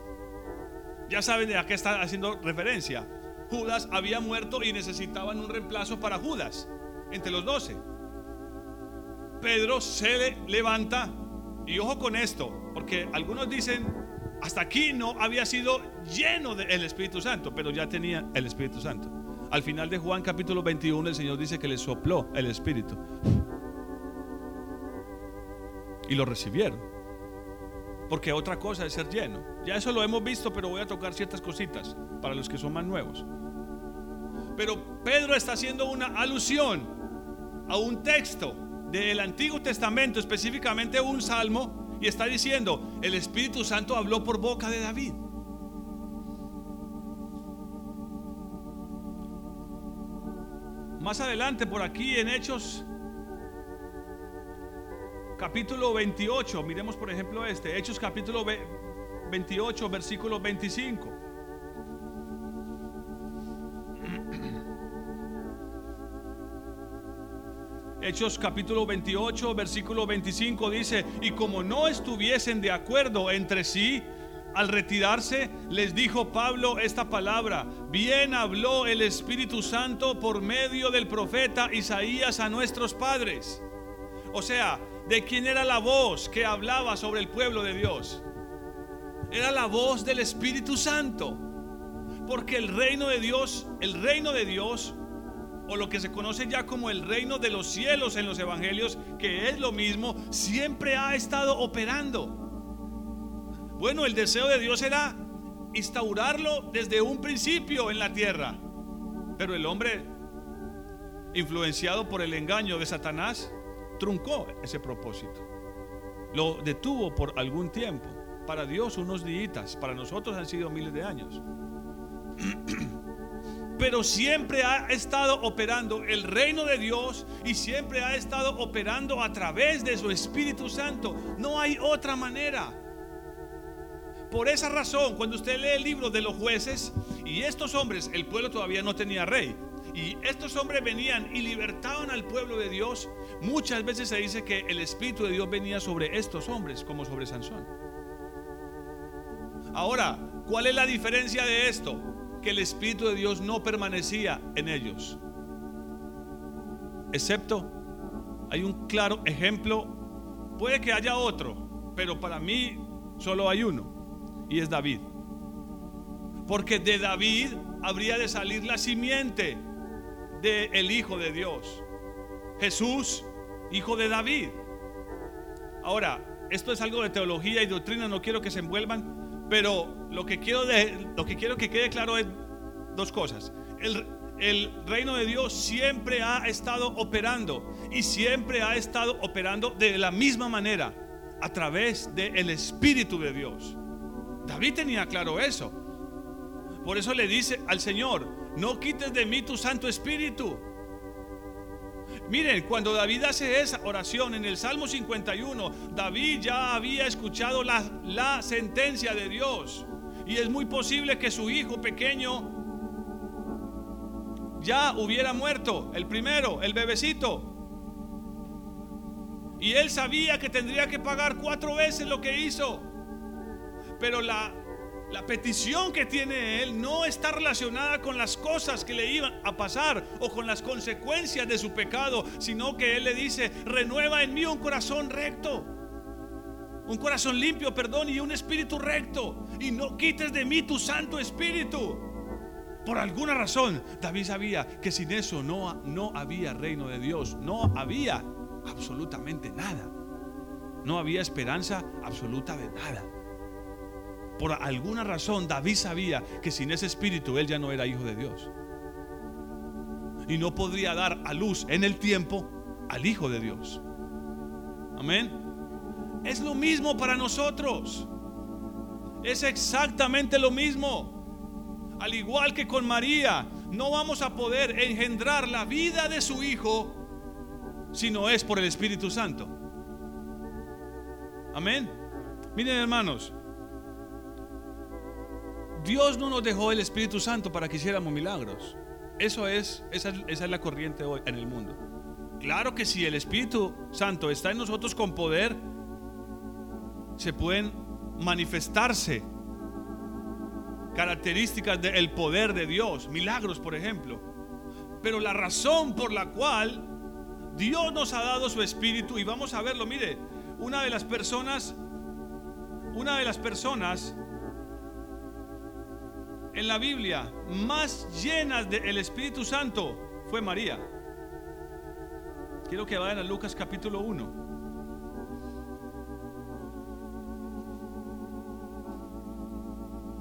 Ya 1.08 1.22
saben 1.22 1.48
de 1.48 1.58
a 1.58 1.66
qué 1.66 1.74
está 1.74 2.00
haciendo 2.00 2.40
referencia. 2.40 3.08
Judas 3.50 3.88
había 3.92 4.20
muerto 4.20 4.62
y 4.62 4.72
necesitaban 4.72 5.38
un 5.38 5.48
reemplazo 5.48 6.00
para 6.00 6.18
Judas 6.18 6.68
entre 7.10 7.30
los 7.30 7.44
doce. 7.44 7.76
Pedro 9.42 9.80
se 9.80 10.36
levanta 10.46 11.12
y 11.66 11.78
ojo 11.78 11.98
con 11.98 12.16
esto, 12.16 12.70
porque 12.72 13.08
algunos 13.12 13.50
dicen, 13.50 13.86
hasta 14.40 14.60
aquí 14.62 14.92
no 14.92 15.14
había 15.20 15.44
sido 15.44 15.82
lleno 16.04 16.54
del 16.54 16.84
Espíritu 16.84 17.20
Santo, 17.20 17.54
pero 17.54 17.70
ya 17.70 17.88
tenía 17.88 18.28
el 18.34 18.46
Espíritu 18.46 18.80
Santo. 18.80 19.10
Al 19.50 19.62
final 19.62 19.90
de 19.90 19.98
Juan 19.98 20.22
capítulo 20.22 20.62
21 20.62 21.10
el 21.10 21.14
Señor 21.14 21.36
dice 21.36 21.58
que 21.58 21.68
le 21.68 21.76
sopló 21.76 22.30
el 22.34 22.46
Espíritu. 22.46 22.96
Y 26.12 26.14
lo 26.14 26.26
recibieron. 26.26 26.78
Porque 28.10 28.34
otra 28.34 28.58
cosa 28.58 28.84
es 28.84 28.92
ser 28.92 29.08
lleno. 29.08 29.42
Ya 29.64 29.76
eso 29.76 29.92
lo 29.92 30.02
hemos 30.02 30.22
visto, 30.22 30.52
pero 30.52 30.68
voy 30.68 30.82
a 30.82 30.86
tocar 30.86 31.14
ciertas 31.14 31.40
cositas 31.40 31.96
para 32.20 32.34
los 32.34 32.50
que 32.50 32.58
son 32.58 32.74
más 32.74 32.84
nuevos. 32.84 33.24
Pero 34.54 35.02
Pedro 35.02 35.34
está 35.34 35.54
haciendo 35.54 35.90
una 35.90 36.08
alusión 36.08 36.86
a 37.66 37.78
un 37.78 38.02
texto 38.02 38.54
del 38.90 39.20
Antiguo 39.20 39.62
Testamento, 39.62 40.20
específicamente 40.20 41.00
un 41.00 41.22
salmo, 41.22 41.96
y 41.98 42.08
está 42.08 42.26
diciendo, 42.26 42.98
el 43.00 43.14
Espíritu 43.14 43.64
Santo 43.64 43.96
habló 43.96 44.22
por 44.22 44.38
boca 44.38 44.68
de 44.68 44.80
David. 44.80 45.14
Más 51.00 51.22
adelante, 51.22 51.66
por 51.66 51.80
aquí 51.80 52.16
en 52.16 52.28
Hechos, 52.28 52.84
capítulo 55.38 55.92
28, 55.92 56.62
miremos 56.62 56.96
por 56.96 57.10
ejemplo 57.10 57.44
este, 57.44 57.76
Hechos 57.76 57.98
capítulo 57.98 58.44
28, 59.30 59.88
versículo 59.88 60.40
25. 60.40 61.12
Hechos 68.02 68.38
capítulo 68.38 68.86
28, 68.86 69.54
versículo 69.54 70.06
25 70.06 70.70
dice, 70.70 71.04
y 71.20 71.32
como 71.32 71.62
no 71.62 71.88
estuviesen 71.88 72.60
de 72.60 72.70
acuerdo 72.70 73.30
entre 73.30 73.64
sí, 73.64 74.02
al 74.54 74.68
retirarse, 74.68 75.48
les 75.70 75.94
dijo 75.94 76.30
Pablo 76.30 76.78
esta 76.78 77.08
palabra, 77.08 77.66
bien 77.90 78.34
habló 78.34 78.86
el 78.86 79.00
Espíritu 79.00 79.62
Santo 79.62 80.18
por 80.18 80.42
medio 80.42 80.90
del 80.90 81.08
profeta 81.08 81.72
Isaías 81.72 82.38
a 82.38 82.50
nuestros 82.50 82.92
padres. 82.92 83.62
O 84.32 84.42
sea, 84.42 84.80
¿de 85.08 85.24
quién 85.24 85.46
era 85.46 85.64
la 85.64 85.78
voz 85.78 86.28
que 86.28 86.44
hablaba 86.44 86.96
sobre 86.96 87.20
el 87.20 87.28
pueblo 87.28 87.62
de 87.62 87.74
Dios? 87.74 88.22
Era 89.30 89.50
la 89.50 89.66
voz 89.66 90.04
del 90.04 90.18
Espíritu 90.18 90.76
Santo. 90.76 91.38
Porque 92.26 92.56
el 92.56 92.68
reino 92.68 93.08
de 93.08 93.18
Dios, 93.18 93.66
el 93.80 94.00
reino 94.02 94.32
de 94.32 94.44
Dios 94.44 94.94
o 95.68 95.76
lo 95.76 95.88
que 95.88 96.00
se 96.00 96.10
conoce 96.10 96.46
ya 96.48 96.66
como 96.66 96.90
el 96.90 97.06
reino 97.06 97.38
de 97.38 97.50
los 97.50 97.66
cielos 97.66 98.16
en 98.16 98.26
los 98.26 98.38
evangelios, 98.38 98.98
que 99.18 99.48
es 99.48 99.58
lo 99.58 99.72
mismo, 99.72 100.16
siempre 100.30 100.96
ha 100.96 101.14
estado 101.14 101.58
operando. 101.58 102.26
Bueno, 103.78 104.04
el 104.04 104.14
deseo 104.14 104.48
de 104.48 104.58
Dios 104.58 104.82
era 104.82 105.16
instaurarlo 105.74 106.70
desde 106.72 107.00
un 107.00 107.20
principio 107.20 107.90
en 107.90 107.98
la 107.98 108.12
tierra, 108.12 108.58
pero 109.38 109.54
el 109.54 109.64
hombre, 109.66 110.04
influenciado 111.34 112.08
por 112.08 112.22
el 112.22 112.34
engaño 112.34 112.78
de 112.78 112.86
Satanás, 112.86 113.50
truncó 114.02 114.48
ese 114.64 114.80
propósito. 114.80 115.46
Lo 116.34 116.54
detuvo 116.54 117.14
por 117.14 117.38
algún 117.38 117.70
tiempo. 117.70 118.08
Para 118.48 118.66
Dios 118.66 118.98
unos 118.98 119.22
días, 119.24 119.76
para 119.76 119.94
nosotros 119.94 120.36
han 120.36 120.44
sido 120.44 120.68
miles 120.70 120.92
de 120.92 121.04
años. 121.04 121.40
pero 123.78 124.02
siempre 124.02 124.64
ha 124.64 124.88
estado 124.88 125.40
operando 125.42 126.02
el 126.02 126.24
reino 126.24 126.64
de 126.64 126.78
Dios 126.78 127.26
y 127.44 127.54
siempre 127.54 128.02
ha 128.02 128.16
estado 128.16 128.58
operando 128.58 129.22
a 129.22 129.32
través 129.32 129.84
de 129.84 129.96
su 129.96 130.10
Espíritu 130.10 130.68
Santo. 130.68 131.14
No 131.38 131.60
hay 131.60 131.78
otra 131.80 132.16
manera. 132.16 132.76
Por 134.32 134.48
esa 134.48 134.68
razón, 134.68 135.14
cuando 135.14 135.36
usted 135.36 135.60
lee 135.60 135.76
el 135.76 135.84
libro 135.84 136.10
de 136.10 136.22
los 136.22 136.34
jueces, 136.34 136.92
y 137.24 137.42
estos 137.42 137.76
hombres, 137.76 138.10
el 138.12 138.26
pueblo 138.26 138.50
todavía 138.50 138.82
no 138.82 138.96
tenía 138.96 139.24
rey, 139.26 139.54
y 139.94 140.16
estos 140.22 140.56
hombres 140.56 140.82
venían 140.82 141.34
y 141.34 141.42
libertaban 141.42 142.10
al 142.10 142.24
pueblo 142.24 142.56
de 142.56 142.68
Dios, 142.68 143.10
muchas 143.40 143.84
veces 143.84 144.08
se 144.08 144.16
dice 144.16 144.44
que 144.44 144.60
el 144.68 144.78
Espíritu 144.78 145.24
de 145.24 145.32
Dios 145.32 145.50
venía 145.50 145.80
sobre 145.80 146.18
estos 146.18 146.48
hombres, 146.48 146.84
como 146.84 147.04
sobre 147.04 147.26
Sansón. 147.26 147.66
Ahora, 149.74 150.18
¿cuál 150.46 150.66
es 150.66 150.74
la 150.74 150.86
diferencia 150.86 151.44
de 151.44 151.68
esto? 151.68 152.00
que 152.42 152.50
el 152.50 152.58
Espíritu 152.58 153.06
de 153.06 153.14
Dios 153.14 153.40
no 153.40 153.62
permanecía 153.62 154.40
en 154.56 154.68
ellos. 154.68 155.18
Excepto, 157.12 157.70
hay 158.50 158.64
un 158.64 158.86
claro 158.88 159.22
ejemplo, 159.24 159.86
puede 160.58 160.80
que 160.80 160.92
haya 160.92 161.16
otro, 161.16 161.92
pero 161.94 162.18
para 162.20 162.40
mí 162.40 162.78
solo 163.18 163.48
hay 163.48 163.62
uno, 163.62 164.46
y 164.50 164.58
es 164.58 164.68
David. 164.68 165.00
Porque 166.46 166.80
de 166.80 166.98
David 166.98 167.54
habría 167.82 168.18
de 168.18 168.28
salir 168.28 168.64
la 168.64 168.76
simiente 168.76 169.56
del 170.42 170.74
el 170.74 170.90
Hijo 170.90 171.16
de 171.16 171.32
Dios. 171.32 171.82
Jesús, 172.60 173.24
hijo 173.70 173.96
de 173.96 174.08
David. 174.08 174.48
Ahora, 175.82 176.46
esto 176.50 176.72
es 176.72 176.80
algo 176.80 177.02
de 177.02 177.10
teología 177.10 177.62
y 177.62 177.66
doctrina, 177.66 178.08
no 178.08 178.20
quiero 178.20 178.40
que 178.40 178.50
se 178.50 178.58
envuelvan, 178.58 179.46
pero 179.48 180.08
lo 180.10 180.26
que 180.26 180.38
quiero, 180.38 180.64
de, 180.64 181.08
lo 181.16 181.24
que, 181.24 181.36
quiero 181.36 181.56
que 181.56 181.70
quede 181.70 181.88
claro 181.88 182.18
es 182.18 182.26
dos 182.94 183.10
cosas. 183.10 183.52
El, 183.80 184.06
el 184.38 184.70
reino 184.86 185.16
de 185.16 185.24
Dios 185.24 185.52
siempre 185.52 186.22
ha 186.22 186.46
estado 186.46 186.88
operando 186.88 187.72
y 187.90 188.02
siempre 188.02 188.62
ha 188.62 188.76
estado 188.76 189.18
operando 189.22 189.70
de 189.70 189.98
la 189.98 190.10
misma 190.10 190.48
manera 190.48 190.94
a 191.40 191.52
través 191.52 192.14
del 192.14 192.50
Espíritu 192.50 193.18
de 193.18 193.32
Dios. 193.32 193.76
David 194.46 194.74
tenía 194.74 195.06
claro 195.06 195.40
eso. 195.40 195.72
Por 196.84 196.98
eso 196.98 197.14
le 197.14 197.26
dice 197.26 197.60
al 197.66 197.80
Señor, 197.80 198.41
no 198.56 198.78
quites 198.78 199.12
de 199.12 199.26
mí 199.26 199.42
tu 199.42 199.56
Santo 199.56 199.88
Espíritu. 199.88 200.58
Miren, 202.28 202.64
cuando 202.66 202.92
David 202.92 203.24
hace 203.24 203.60
esa 203.60 203.80
oración 203.84 204.34
en 204.34 204.44
el 204.44 204.56
Salmo 204.56 204.86
51, 204.86 205.70
David 205.94 206.40
ya 206.40 206.74
había 206.74 207.06
escuchado 207.06 207.62
la, 207.62 207.82
la 208.04 208.42
sentencia 208.42 209.14
de 209.14 209.28
Dios. 209.28 209.86
Y 210.26 210.36
es 210.36 210.48
muy 210.48 210.66
posible 210.66 211.18
que 211.18 211.30
su 211.30 211.50
hijo 211.50 211.80
pequeño 211.80 212.60
ya 214.60 214.92
hubiera 214.96 215.32
muerto, 215.32 215.90
el 215.94 216.06
primero, 216.06 216.62
el 216.62 216.72
bebecito. 216.72 217.48
Y 219.60 219.72
él 219.72 219.90
sabía 219.90 220.38
que 220.38 220.48
tendría 220.48 220.86
que 220.88 220.98
pagar 220.98 221.36
cuatro 221.36 221.74
veces 221.74 222.06
lo 222.06 222.20
que 222.20 222.40
hizo. 222.40 222.82
Pero 224.00 224.20
la, 224.20 224.52
la 225.12 225.26
petición 225.26 225.92
que 225.92 226.06
tiene 226.06 226.62
él 226.62 226.80
no 226.80 227.04
está 227.04 227.32
relacionada 227.32 228.00
con 228.00 228.16
las 228.16 228.36
cosas 228.36 228.84
que 228.84 228.94
le 228.94 229.12
iban 229.12 229.40
a 229.44 229.56
pasar 229.56 230.04
o 230.20 230.30
con 230.30 230.46
las 230.46 230.62
consecuencias 230.62 231.46
de 231.46 231.58
su 231.58 231.72
pecado, 231.72 232.24
sino 232.38 232.76
que 232.76 232.96
él 232.96 233.04
le 233.04 233.14
dice, 233.14 233.52
renueva 233.64 234.22
en 234.22 234.32
mí 234.32 234.46
un 234.46 234.58
corazón 234.58 235.10
recto. 235.10 235.66
Un 236.86 236.96
corazón 236.96 237.38
limpio, 237.38 237.74
perdón, 237.74 238.08
y 238.08 238.20
un 238.20 238.32
espíritu 238.32 238.78
recto. 238.78 239.46
Y 239.60 239.70
no 239.70 239.96
quites 239.96 240.32
de 240.32 240.44
mí 240.44 240.62
tu 240.62 240.78
santo 240.78 241.18
espíritu. 241.18 241.98
Por 242.84 242.98
alguna 242.98 243.34
razón, 243.34 243.82
David 244.00 244.24
sabía 244.24 244.80
que 244.80 244.90
sin 244.90 245.12
eso 245.12 245.42
no, 245.42 245.74
no 245.84 246.10
había 246.14 246.54
reino 246.54 246.88
de 246.88 246.98
Dios. 246.98 247.36
No 247.36 247.72
había 247.76 248.24
absolutamente 248.66 249.50
nada. 249.50 249.88
No 250.84 250.98
había 250.98 251.20
esperanza 251.20 251.84
absoluta 252.02 252.56
de 252.56 252.70
nada. 252.70 253.04
Por 254.42 254.54
alguna 254.60 255.04
razón 255.04 255.46
David 255.46 255.76
sabía 255.76 256.20
que 256.42 256.50
sin 256.50 256.72
ese 256.72 256.86
espíritu 256.86 257.38
él 257.38 257.46
ya 257.46 257.60
no 257.60 257.70
era 257.70 257.86
hijo 257.86 258.02
de 258.02 258.16
Dios. 258.16 258.50
Y 260.26 260.36
no 260.36 260.52
podría 260.52 260.96
dar 260.96 261.22
a 261.24 261.32
luz 261.32 261.64
en 261.68 261.84
el 261.84 262.00
tiempo 262.00 262.50
al 262.88 263.06
hijo 263.06 263.28
de 263.28 263.38
Dios. 263.38 263.80
Amén. 264.98 265.30
Es 266.24 266.40
lo 266.40 266.56
mismo 266.56 266.96
para 266.96 267.14
nosotros. 267.14 268.08
Es 269.22 269.44
exactamente 269.44 270.40
lo 270.40 270.50
mismo. 270.50 271.96
Al 272.00 272.12
igual 272.12 272.52
que 272.52 272.66
con 272.66 272.84
María, 272.84 273.46
no 273.70 273.92
vamos 273.92 274.22
a 274.22 274.34
poder 274.34 274.76
engendrar 274.76 275.46
la 275.46 275.66
vida 275.66 276.08
de 276.08 276.20
su 276.20 276.42
hijo 276.42 276.92
si 277.92 278.10
no 278.10 278.28
es 278.28 278.42
por 278.42 278.58
el 278.58 278.64
Espíritu 278.64 279.08
Santo. 279.08 279.48
Amén. 281.54 281.88
Miren 282.56 282.78
hermanos, 282.78 283.32
Dios 285.84 286.16
no 286.16 286.30
nos 286.30 286.42
dejó 286.42 286.70
el 286.70 286.80
Espíritu 286.80 287.18
Santo 287.18 287.50
para 287.50 287.68
que 287.68 287.76
hiciéramos 287.76 288.12
milagros. 288.12 288.76
Eso 289.18 289.48
es, 289.48 289.84
esa, 289.92 290.10
es 290.28 290.40
la 290.40 290.60
corriente 290.60 291.04
hoy 291.04 291.20
en 291.26 291.34
el 291.34 291.46
mundo. 291.46 291.76
Claro 292.40 292.74
que 292.74 292.84
si 292.84 293.04
el 293.04 293.14
Espíritu 293.14 293.74
Santo 293.90 294.30
está 294.30 294.50
en 294.50 294.58
nosotros 294.58 294.94
con 294.94 295.14
poder, 295.14 295.56
se 297.16 297.32
pueden 297.32 297.72
manifestarse 298.18 299.22
características 300.94 301.80
del 301.80 302.10
poder 302.12 302.52
de 302.52 302.66
Dios, 302.66 303.08
milagros 303.08 303.58
por 303.58 303.74
ejemplo. 303.74 304.20
Pero 305.02 305.20
la 305.20 305.32
razón 305.32 305.94
por 305.94 306.12
la 306.12 306.30
cual 306.30 307.52
Dios 307.56 307.92
nos 307.92 308.12
ha 308.12 308.22
dado 308.22 308.48
su 308.48 308.62
espíritu 308.62 309.18
y 309.18 309.24
vamos 309.24 309.54
a 309.54 309.62
verlo, 309.62 309.86
mire, 309.86 310.16
una 310.58 310.82
de 310.82 310.90
las 310.90 311.04
personas, 311.04 311.74
una 312.94 313.18
de 313.18 313.24
las 313.24 313.38
personas 313.38 314.16
en 316.54 316.68
la 316.68 316.78
Biblia 316.78 317.32
más 317.48 318.22
llenas 318.22 318.68
del 318.68 318.98
Espíritu 318.98 319.44
Santo 319.44 320.22
fue 320.28 320.40
María. 320.40 320.78
Quiero 322.68 322.86
que 322.86 322.98
vayan 322.98 323.18
a 323.18 323.22
Lucas 323.22 323.54
capítulo 323.54 324.00
1. 324.00 324.42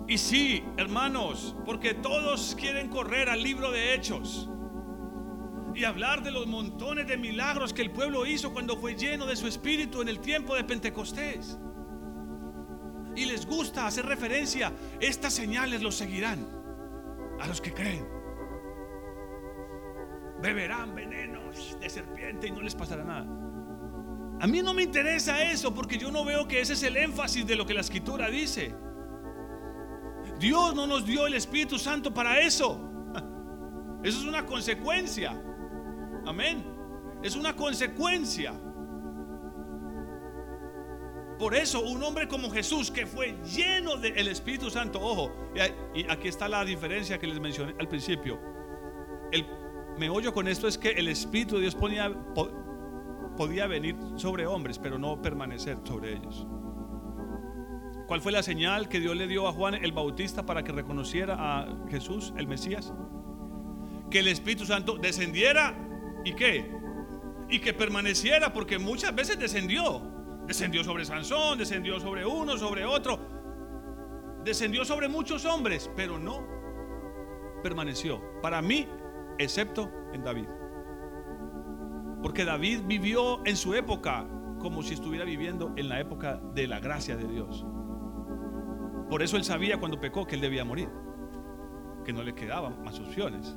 Y 0.08 0.18
sí, 0.18 0.64
hermanos, 0.76 1.56
porque 1.66 1.94
todos 1.94 2.56
quieren 2.60 2.90
correr 2.90 3.30
al 3.30 3.42
libro 3.42 3.72
de 3.72 3.94
Hechos 3.94 4.50
y 5.74 5.86
hablar 5.86 6.22
de 6.22 6.32
los 6.32 6.48
montones 6.48 7.08
de 7.08 7.16
milagros 7.16 7.72
que 7.74 7.82
el 7.82 7.92
pueblo 7.92 8.26
hizo 8.26 8.52
cuando 8.52 8.76
fue 8.76 8.96
lleno 8.96 9.26
de 9.26 9.38
su 9.38 9.48
espíritu 9.48 10.02
en 10.02 10.10
el 10.10 10.20
tiempo 10.20 10.56
de 10.56 10.66
Pentecostés. 10.66 11.58
Y 13.22 13.26
les 13.26 13.46
gusta 13.46 13.86
hacer 13.86 14.08
referencia, 14.08 14.74
estas 15.00 15.32
señales 15.32 15.84
los 15.84 15.94
seguirán 15.94 16.44
a 17.40 17.46
los 17.46 17.62
que 17.62 17.72
creen. 17.72 18.04
Beberán 20.42 20.96
venenos 20.96 21.78
de 21.80 21.88
serpiente 21.88 22.48
y 22.48 22.52
no 22.52 22.64
les 22.64 22.74
pasará 22.74 23.04
nada. 23.04 23.28
A 24.40 24.48
mí 24.48 24.64
no 24.64 24.74
me 24.74 24.82
interesa 24.82 25.44
eso 25.44 25.72
porque 25.72 26.00
yo 26.00 26.10
no 26.10 26.26
veo 26.26 26.48
que 26.48 26.62
ese 26.62 26.74
es 26.74 26.82
el 26.82 26.98
énfasis 26.98 27.46
de 27.46 27.56
lo 27.56 27.64
que 27.64 27.76
la 27.76 27.82
escritura 27.82 28.28
dice. 28.28 28.74
Dios 30.40 30.74
no 30.74 30.88
nos 30.88 31.06
dio 31.06 31.28
el 31.28 31.36
Espíritu 31.36 31.78
Santo 31.78 32.12
para 32.12 32.40
eso. 32.40 32.90
Eso 34.04 34.18
es 34.18 34.26
una 34.26 34.48
consecuencia. 34.48 35.40
Amén. 36.26 36.66
Es 37.22 37.36
una 37.36 37.56
consecuencia. 37.56 38.52
Por 41.42 41.56
eso 41.56 41.82
un 41.82 42.04
hombre 42.04 42.28
como 42.28 42.52
Jesús 42.52 42.92
que 42.92 43.08
fue 43.08 43.36
lleno 43.44 43.98
del 43.98 44.28
Espíritu 44.28 44.70
Santo, 44.70 45.02
ojo, 45.02 45.32
y 45.96 46.04
aquí 46.08 46.28
está 46.28 46.48
la 46.48 46.64
diferencia 46.64 47.18
que 47.18 47.26
les 47.26 47.40
mencioné 47.40 47.74
al 47.80 47.88
principio. 47.88 48.40
El 49.32 49.48
meollo 49.98 50.36
con 50.36 50.48
esto 50.48 50.68
es 50.68 50.78
que 50.78 50.92
el 50.92 51.08
Espíritu 51.08 51.56
de 51.56 51.62
Dios 51.62 51.76
podía 51.76 53.66
venir 53.66 53.96
sobre 54.18 54.46
hombres, 54.46 54.78
pero 54.78 55.00
no 55.00 55.20
permanecer 55.20 55.80
sobre 55.84 56.14
ellos. 56.14 56.46
¿Cuál 58.06 58.22
fue 58.22 58.32
la 58.32 58.44
señal 58.44 58.88
que 58.88 59.00
Dios 59.00 59.16
le 59.16 59.26
dio 59.26 59.48
a 59.48 59.52
Juan 59.52 59.74
el 59.74 59.94
Bautista 59.94 60.46
para 60.46 60.64
que 60.64 60.72
reconociera 60.72 61.38
a 61.40 61.88
Jesús, 61.90 62.36
el 62.38 62.46
Mesías? 62.46 62.94
Que 64.12 64.20
el 64.20 64.28
Espíritu 64.28 64.68
Santo 64.68 65.00
descendiera 65.00 65.76
¿Y 66.24 66.34
qué? 66.34 66.72
Y 67.50 67.58
que 67.58 67.74
permaneciera, 67.74 68.54
porque 68.54 68.78
muchas 68.78 69.16
veces 69.16 69.40
descendió. 69.40 70.11
Descendió 70.52 70.84
sobre 70.84 71.06
Sansón, 71.06 71.58
descendió 71.58 71.98
sobre 71.98 72.26
uno, 72.26 72.58
sobre 72.58 72.84
otro. 72.84 73.18
Descendió 74.44 74.84
sobre 74.84 75.08
muchos 75.08 75.46
hombres, 75.46 75.90
pero 75.96 76.20
no 76.20 76.46
permaneció. 77.64 78.22
Para 78.42 78.62
mí, 78.62 78.86
excepto 79.38 79.90
en 80.12 80.26
David. 80.26 80.48
Porque 82.22 82.44
David 82.44 82.82
vivió 82.86 83.40
en 83.46 83.56
su 83.56 83.74
época 83.76 84.28
como 84.60 84.84
si 84.84 84.96
estuviera 84.96 85.24
viviendo 85.24 85.72
en 85.78 85.88
la 85.88 86.02
época 86.02 86.42
de 86.54 86.68
la 86.68 86.82
gracia 86.82 87.16
de 87.16 87.30
Dios. 87.30 87.66
Por 89.10 89.24
eso 89.24 89.38
él 89.38 89.46
sabía 89.46 89.80
cuando 89.80 90.02
pecó 90.02 90.28
que 90.28 90.36
él 90.36 90.42
debía 90.42 90.66
morir, 90.66 90.90
que 92.04 92.12
no 92.12 92.24
le 92.24 92.36
quedaban 92.36 92.84
más 92.84 93.00
opciones 93.00 93.56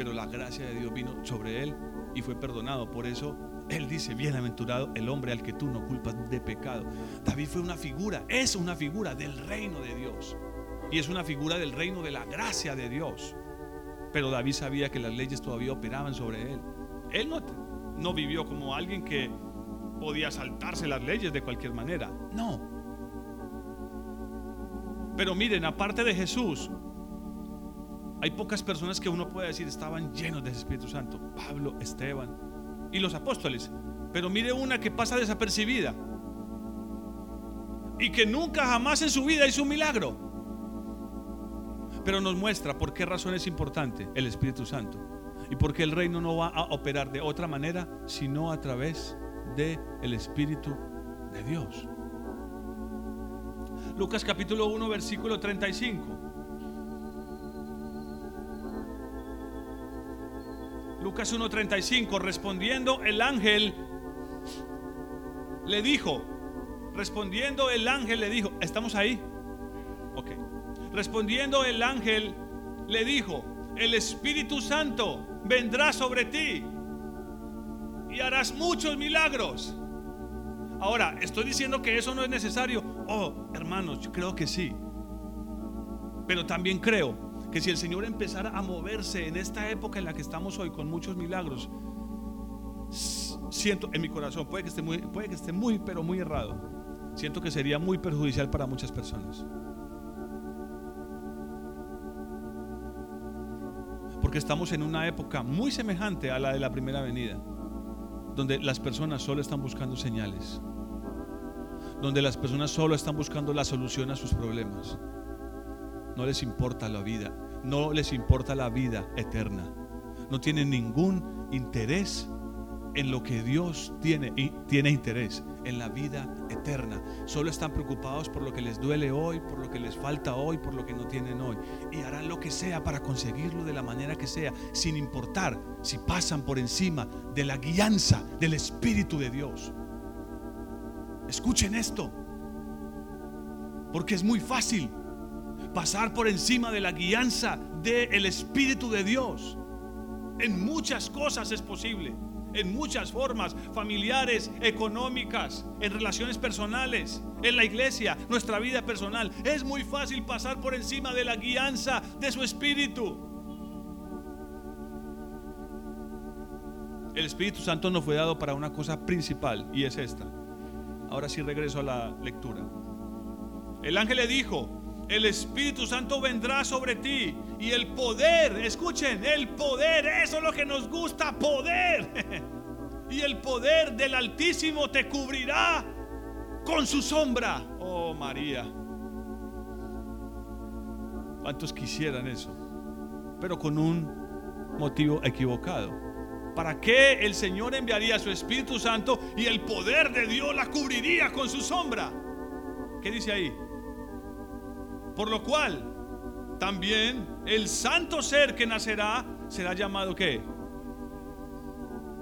pero 0.00 0.14
la 0.14 0.24
gracia 0.24 0.64
de 0.64 0.74
Dios 0.74 0.94
vino 0.94 1.22
sobre 1.26 1.62
él 1.62 1.76
y 2.14 2.22
fue 2.22 2.34
perdonado. 2.34 2.90
Por 2.90 3.06
eso 3.06 3.36
él 3.70 3.88
dice, 3.88 4.14
bienaventurado 4.14 4.90
el 4.94 5.08
hombre 5.08 5.32
al 5.32 5.42
que 5.42 5.52
tú 5.52 5.68
no 5.68 5.86
culpas 5.86 6.28
de 6.28 6.40
pecado. 6.40 6.84
David 7.24 7.46
fue 7.46 7.62
una 7.62 7.76
figura, 7.76 8.24
es 8.28 8.56
una 8.56 8.74
figura 8.74 9.14
del 9.14 9.38
reino 9.46 9.80
de 9.80 9.94
Dios. 9.94 10.36
Y 10.90 10.98
es 10.98 11.08
una 11.08 11.22
figura 11.22 11.56
del 11.56 11.72
reino 11.72 12.02
de 12.02 12.10
la 12.10 12.24
gracia 12.24 12.74
de 12.74 12.88
Dios. 12.88 13.36
Pero 14.12 14.30
David 14.30 14.52
sabía 14.52 14.90
que 14.90 14.98
las 14.98 15.14
leyes 15.14 15.40
todavía 15.40 15.72
operaban 15.72 16.14
sobre 16.14 16.54
él. 16.54 16.60
Él 17.12 17.28
no, 17.28 17.40
no 17.96 18.12
vivió 18.12 18.44
como 18.44 18.74
alguien 18.74 19.04
que 19.04 19.30
podía 20.00 20.32
saltarse 20.32 20.88
las 20.88 21.02
leyes 21.02 21.32
de 21.32 21.42
cualquier 21.42 21.72
manera. 21.72 22.10
No. 22.32 22.60
Pero 25.16 25.36
miren, 25.36 25.64
aparte 25.64 26.02
de 26.02 26.14
Jesús, 26.14 26.70
hay 28.20 28.32
pocas 28.32 28.64
personas 28.64 28.98
que 28.98 29.08
uno 29.08 29.28
puede 29.28 29.48
decir 29.48 29.68
estaban 29.68 30.12
llenos 30.12 30.42
del 30.42 30.54
Espíritu 30.54 30.88
Santo. 30.88 31.20
Pablo, 31.36 31.76
Esteban 31.78 32.49
y 32.92 32.98
los 32.98 33.14
apóstoles. 33.14 33.70
Pero 34.12 34.30
mire 34.30 34.52
una 34.52 34.78
que 34.80 34.90
pasa 34.90 35.16
desapercibida. 35.16 35.94
Y 37.98 38.10
que 38.10 38.26
nunca 38.26 38.66
jamás 38.66 39.02
en 39.02 39.10
su 39.10 39.24
vida 39.24 39.46
hizo 39.46 39.62
un 39.62 39.68
milagro. 39.68 40.30
Pero 42.04 42.20
nos 42.20 42.34
muestra 42.34 42.78
por 42.78 42.94
qué 42.94 43.04
razón 43.04 43.34
es 43.34 43.46
importante 43.46 44.08
el 44.14 44.26
Espíritu 44.26 44.64
Santo. 44.64 44.98
Y 45.50 45.56
por 45.56 45.72
qué 45.72 45.82
el 45.82 45.92
reino 45.92 46.20
no 46.20 46.36
va 46.36 46.48
a 46.48 46.62
operar 46.64 47.12
de 47.12 47.20
otra 47.20 47.46
manera 47.46 47.88
sino 48.06 48.52
a 48.52 48.60
través 48.60 49.16
del 49.56 49.78
el 50.02 50.14
Espíritu 50.14 50.76
de 51.32 51.42
Dios. 51.42 51.86
Lucas 53.96 54.24
capítulo 54.24 54.66
1 54.66 54.88
versículo 54.88 55.38
35. 55.38 56.19
Lucas 61.02 61.34
1.35, 61.34 62.20
respondiendo 62.20 63.02
el 63.02 63.22
ángel, 63.22 63.74
le 65.66 65.80
dijo, 65.80 66.22
respondiendo 66.94 67.70
el 67.70 67.88
ángel 67.88 68.20
le 68.20 68.28
dijo, 68.28 68.52
¿estamos 68.60 68.94
ahí? 68.94 69.18
Ok. 70.14 70.32
Respondiendo 70.92 71.64
el 71.64 71.82
ángel 71.82 72.34
le 72.86 73.04
dijo, 73.04 73.44
el 73.76 73.94
Espíritu 73.94 74.60
Santo 74.60 75.26
vendrá 75.44 75.92
sobre 75.92 76.26
ti 76.26 76.64
y 78.10 78.20
harás 78.20 78.54
muchos 78.54 78.96
milagros. 78.98 79.74
Ahora, 80.80 81.16
estoy 81.22 81.44
diciendo 81.44 81.80
que 81.80 81.96
eso 81.96 82.14
no 82.14 82.22
es 82.22 82.28
necesario. 82.28 82.82
Oh, 83.06 83.50
hermanos, 83.54 84.00
yo 84.00 84.12
creo 84.12 84.34
que 84.34 84.46
sí. 84.46 84.74
Pero 86.26 86.44
también 86.44 86.78
creo 86.78 87.29
que 87.50 87.60
si 87.60 87.70
el 87.70 87.76
Señor 87.76 88.04
empezara 88.04 88.50
a 88.50 88.62
moverse 88.62 89.26
en 89.26 89.36
esta 89.36 89.68
época 89.70 89.98
en 89.98 90.04
la 90.04 90.12
que 90.12 90.20
estamos 90.20 90.58
hoy 90.58 90.70
con 90.70 90.88
muchos 90.88 91.16
milagros, 91.16 91.68
siento 93.50 93.90
en 93.92 94.00
mi 94.02 94.08
corazón, 94.08 94.46
puede 94.46 94.64
que 94.64 94.68
esté 94.68 94.82
muy, 94.82 94.98
puede 94.98 95.28
que 95.28 95.34
esté 95.34 95.52
muy, 95.52 95.78
pero 95.78 96.02
muy 96.02 96.18
errado. 96.18 96.70
Siento 97.14 97.40
que 97.40 97.50
sería 97.50 97.78
muy 97.78 97.98
perjudicial 97.98 98.50
para 98.50 98.66
muchas 98.66 98.92
personas. 98.92 99.44
Porque 104.22 104.38
estamos 104.38 104.70
en 104.72 104.82
una 104.82 105.08
época 105.08 105.42
muy 105.42 105.70
semejante 105.70 106.30
a 106.30 106.38
la 106.38 106.52
de 106.52 106.60
la 106.60 106.70
primera 106.70 107.00
venida, 107.00 107.42
donde 108.36 108.58
las 108.60 108.78
personas 108.78 109.22
solo 109.22 109.40
están 109.40 109.60
buscando 109.60 109.96
señales, 109.96 110.60
donde 112.00 112.22
las 112.22 112.36
personas 112.36 112.70
solo 112.70 112.94
están 112.94 113.16
buscando 113.16 113.52
la 113.52 113.64
solución 113.64 114.10
a 114.10 114.16
sus 114.16 114.34
problemas. 114.34 114.98
No 116.20 116.26
les 116.26 116.42
importa 116.42 116.86
la 116.90 117.00
vida, 117.00 117.34
no 117.64 117.94
les 117.94 118.12
importa 118.12 118.54
la 118.54 118.68
vida 118.68 119.08
eterna. 119.16 119.72
No 120.30 120.38
tienen 120.38 120.68
ningún 120.68 121.48
interés 121.50 122.28
en 122.94 123.10
lo 123.10 123.22
que 123.22 123.42
Dios 123.42 123.94
tiene 124.02 124.30
y 124.36 124.50
tiene 124.68 124.90
interés 124.90 125.42
en 125.64 125.78
la 125.78 125.88
vida 125.88 126.30
eterna. 126.50 127.02
Solo 127.24 127.48
están 127.48 127.72
preocupados 127.72 128.28
por 128.28 128.42
lo 128.42 128.52
que 128.52 128.60
les 128.60 128.78
duele 128.78 129.10
hoy, 129.10 129.40
por 129.40 129.60
lo 129.60 129.70
que 129.70 129.80
les 129.80 129.96
falta 129.96 130.34
hoy, 130.34 130.58
por 130.58 130.74
lo 130.74 130.84
que 130.84 130.92
no 130.92 131.06
tienen 131.06 131.40
hoy. 131.40 131.56
Y 131.90 132.02
harán 132.02 132.28
lo 132.28 132.38
que 132.38 132.50
sea 132.50 132.84
para 132.84 133.00
conseguirlo 133.00 133.64
de 133.64 133.72
la 133.72 133.82
manera 133.82 134.14
que 134.14 134.26
sea, 134.26 134.52
sin 134.74 134.98
importar 134.98 135.58
si 135.80 135.96
pasan 135.96 136.42
por 136.42 136.58
encima 136.58 137.08
de 137.34 137.46
la 137.46 137.56
guianza 137.56 138.22
del 138.38 138.52
Espíritu 138.52 139.18
de 139.18 139.30
Dios. 139.30 139.72
Escuchen 141.30 141.74
esto, 141.74 142.12
porque 143.90 144.14
es 144.14 144.22
muy 144.22 144.38
fácil 144.38 144.90
pasar 145.72 146.12
por 146.12 146.28
encima 146.28 146.70
de 146.70 146.80
la 146.80 146.92
guianza 146.92 147.58
del 147.82 148.26
Espíritu 148.26 148.90
de 148.90 149.04
Dios. 149.04 149.56
En 150.38 150.64
muchas 150.64 151.10
cosas 151.10 151.50
es 151.52 151.62
posible 151.62 152.14
en 152.54 152.74
muchas 152.74 153.12
formas, 153.12 153.54
familiares, 153.72 154.50
económicas, 154.60 155.64
en 155.80 155.92
relaciones 155.92 156.38
personales, 156.38 157.22
en 157.42 157.56
la 157.56 157.64
iglesia, 157.64 158.16
nuestra 158.28 158.58
vida 158.58 158.82
personal. 158.82 159.30
Es 159.44 159.64
muy 159.64 159.84
fácil 159.84 160.24
pasar 160.24 160.60
por 160.60 160.74
encima 160.74 161.12
de 161.12 161.24
la 161.24 161.36
guianza 161.36 162.02
de 162.18 162.32
su 162.32 162.42
espíritu. 162.42 163.28
El 167.14 167.26
Espíritu 167.26 167.60
Santo 167.60 167.90
nos 167.90 168.04
fue 168.04 168.14
dado 168.14 168.38
para 168.38 168.54
una 168.54 168.72
cosa 168.72 169.04
principal 169.04 169.68
y 169.72 169.84
es 169.84 169.96
esta. 169.96 170.24
Ahora 171.10 171.28
sí 171.28 171.42
regreso 171.42 171.80
a 171.80 171.82
la 171.82 172.16
lectura. 172.22 172.64
El 173.82 173.96
ángel 173.96 174.18
le 174.18 174.26
dijo, 174.28 174.79
el 175.10 175.24
Espíritu 175.24 175.88
Santo 175.88 176.20
vendrá 176.20 176.64
sobre 176.64 176.94
ti 176.94 177.36
y 177.58 177.72
el 177.72 177.88
poder, 177.88 178.64
escuchen, 178.64 179.24
el 179.24 179.48
poder, 179.48 180.06
eso 180.06 180.36
es 180.36 180.42
lo 180.42 180.52
que 180.52 180.64
nos 180.64 180.88
gusta, 180.88 181.36
poder. 181.36 182.40
y 183.10 183.20
el 183.20 183.38
poder 183.38 183.96
del 183.96 184.14
Altísimo 184.14 184.88
te 184.88 185.08
cubrirá 185.08 185.84
con 186.64 186.86
su 186.86 187.02
sombra. 187.02 187.60
Oh 187.80 188.14
María. 188.14 188.72
¿Cuántos 191.42 191.72
quisieran 191.72 192.28
eso? 192.28 192.54
Pero 193.40 193.58
con 193.58 193.78
un 193.78 194.76
motivo 194.78 195.20
equivocado. 195.24 195.90
¿Para 196.54 196.80
qué 196.80 197.14
el 197.14 197.34
Señor 197.34 197.74
enviaría 197.74 198.16
su 198.20 198.30
Espíritu 198.30 198.78
Santo 198.78 199.18
y 199.36 199.46
el 199.46 199.62
poder 199.62 200.12
de 200.12 200.28
Dios 200.28 200.54
la 200.54 200.66
cubriría 200.66 201.32
con 201.32 201.48
su 201.48 201.60
sombra? 201.62 202.12
¿Qué 203.02 203.10
dice 203.10 203.32
ahí? 203.32 203.52
Por 205.14 205.30
lo 205.30 205.42
cual, 205.42 206.56
también 206.58 207.26
el 207.46 207.68
santo 207.68 208.22
ser 208.22 208.54
que 208.54 208.66
nacerá 208.66 209.24
será 209.48 209.74
llamado 209.74 210.14
qué? 210.14 210.42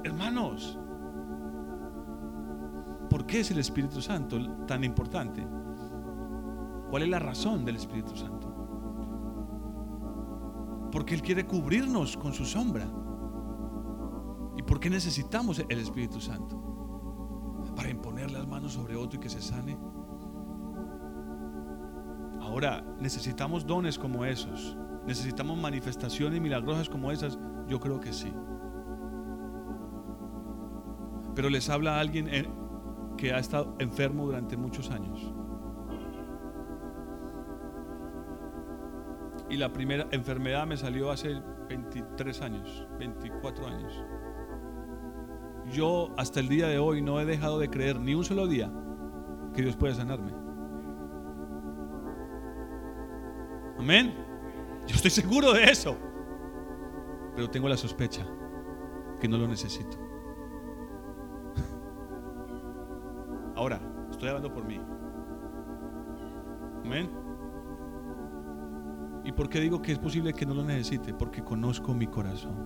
Hermanos, 0.05 0.79
¿por 3.11 3.27
qué 3.27 3.41
es 3.41 3.51
el 3.51 3.59
Espíritu 3.59 4.01
Santo 4.01 4.39
tan 4.67 4.85
importante? 4.85 5.47
¿Cuál 6.89 7.03
es 7.03 7.09
la 7.09 7.19
razón 7.19 7.65
del 7.65 7.77
Espíritu 7.77 8.17
Santo? 8.17 8.49
Porque 10.91 11.15
Él 11.15 11.23
quiere 11.23 11.45
cubrirnos 11.47 12.17
con 12.17 12.33
su 12.33 12.45
sombra. 12.45 12.89
¿Y 14.57 14.63
por 14.63 14.81
qué 14.81 14.89
necesitamos 14.89 15.59
el 15.69 15.79
Espíritu 15.79 16.21
Santo? 16.21 16.57
Para 17.77 17.91
imponer 17.91 18.31
las 18.31 18.47
manos 18.49 18.73
sobre 18.73 18.97
otro 18.97 19.19
y 19.19 19.23
que 19.23 19.29
se 19.29 19.43
sane. 19.43 19.77
Ahora, 22.49 22.83
necesitamos 22.99 23.67
dones 23.67 23.99
como 23.99 24.25
esos. 24.25 24.75
Necesitamos 25.07 25.59
manifestaciones 25.59 26.41
milagrosas 26.41 26.89
como 26.89 27.13
esas. 27.13 27.39
Yo 27.69 27.79
creo 27.79 28.01
que 28.01 28.15
sí. 28.15 28.33
Pero 31.35 31.51
les 31.51 31.69
habla 31.69 32.01
alguien 32.01 32.27
que 33.19 33.35
ha 33.35 33.39
estado 33.39 33.77
enfermo 33.79 34.25
durante 34.25 34.57
muchos 34.57 34.91
años. 34.91 35.31
Y 39.51 39.59
la 39.59 39.71
primera 39.71 40.09
enfermedad 40.11 40.67
me 40.67 40.79
salió 40.79 41.11
hace 41.11 41.43
23 41.69 42.41
años, 42.41 42.89
24 42.99 43.67
años. 43.67 44.03
Yo 45.71 46.15
hasta 46.17 46.41
el 46.41 46.49
día 46.49 46.67
de 46.69 46.79
hoy 46.79 47.03
no 47.03 47.21
he 47.21 47.27
dejado 47.27 47.59
de 47.59 47.69
creer 47.69 48.01
ni 48.01 48.15
un 48.15 48.25
solo 48.25 48.47
día 48.47 48.73
que 49.55 49.61
Dios 49.61 49.77
puede 49.77 49.95
sanarme. 49.95 50.38
Amén. 53.79 54.15
Yo 54.87 54.95
estoy 54.95 55.11
seguro 55.11 55.53
de 55.53 55.65
eso. 55.65 55.97
Pero 57.35 57.49
tengo 57.51 57.69
la 57.69 57.77
sospecha 57.77 58.27
que 59.21 59.29
no 59.29 59.39
lo 59.39 59.47
necesito. 59.47 59.97
Ahora, 63.55 63.81
estoy 64.11 64.29
hablando 64.29 64.53
por 64.53 64.65
mí. 64.65 64.81
Amén. 66.85 67.11
¿Y 69.25 69.33
por 69.33 69.49
qué 69.49 69.61
digo 69.61 69.83
que 69.83 69.93
es 69.93 69.99
posible 69.99 70.33
que 70.33 70.47
no 70.47 70.55
lo 70.55 70.65
necesite? 70.65 71.13
Porque 71.13 71.45
conozco 71.45 71.93
mi 71.93 72.07
corazón. 72.07 72.57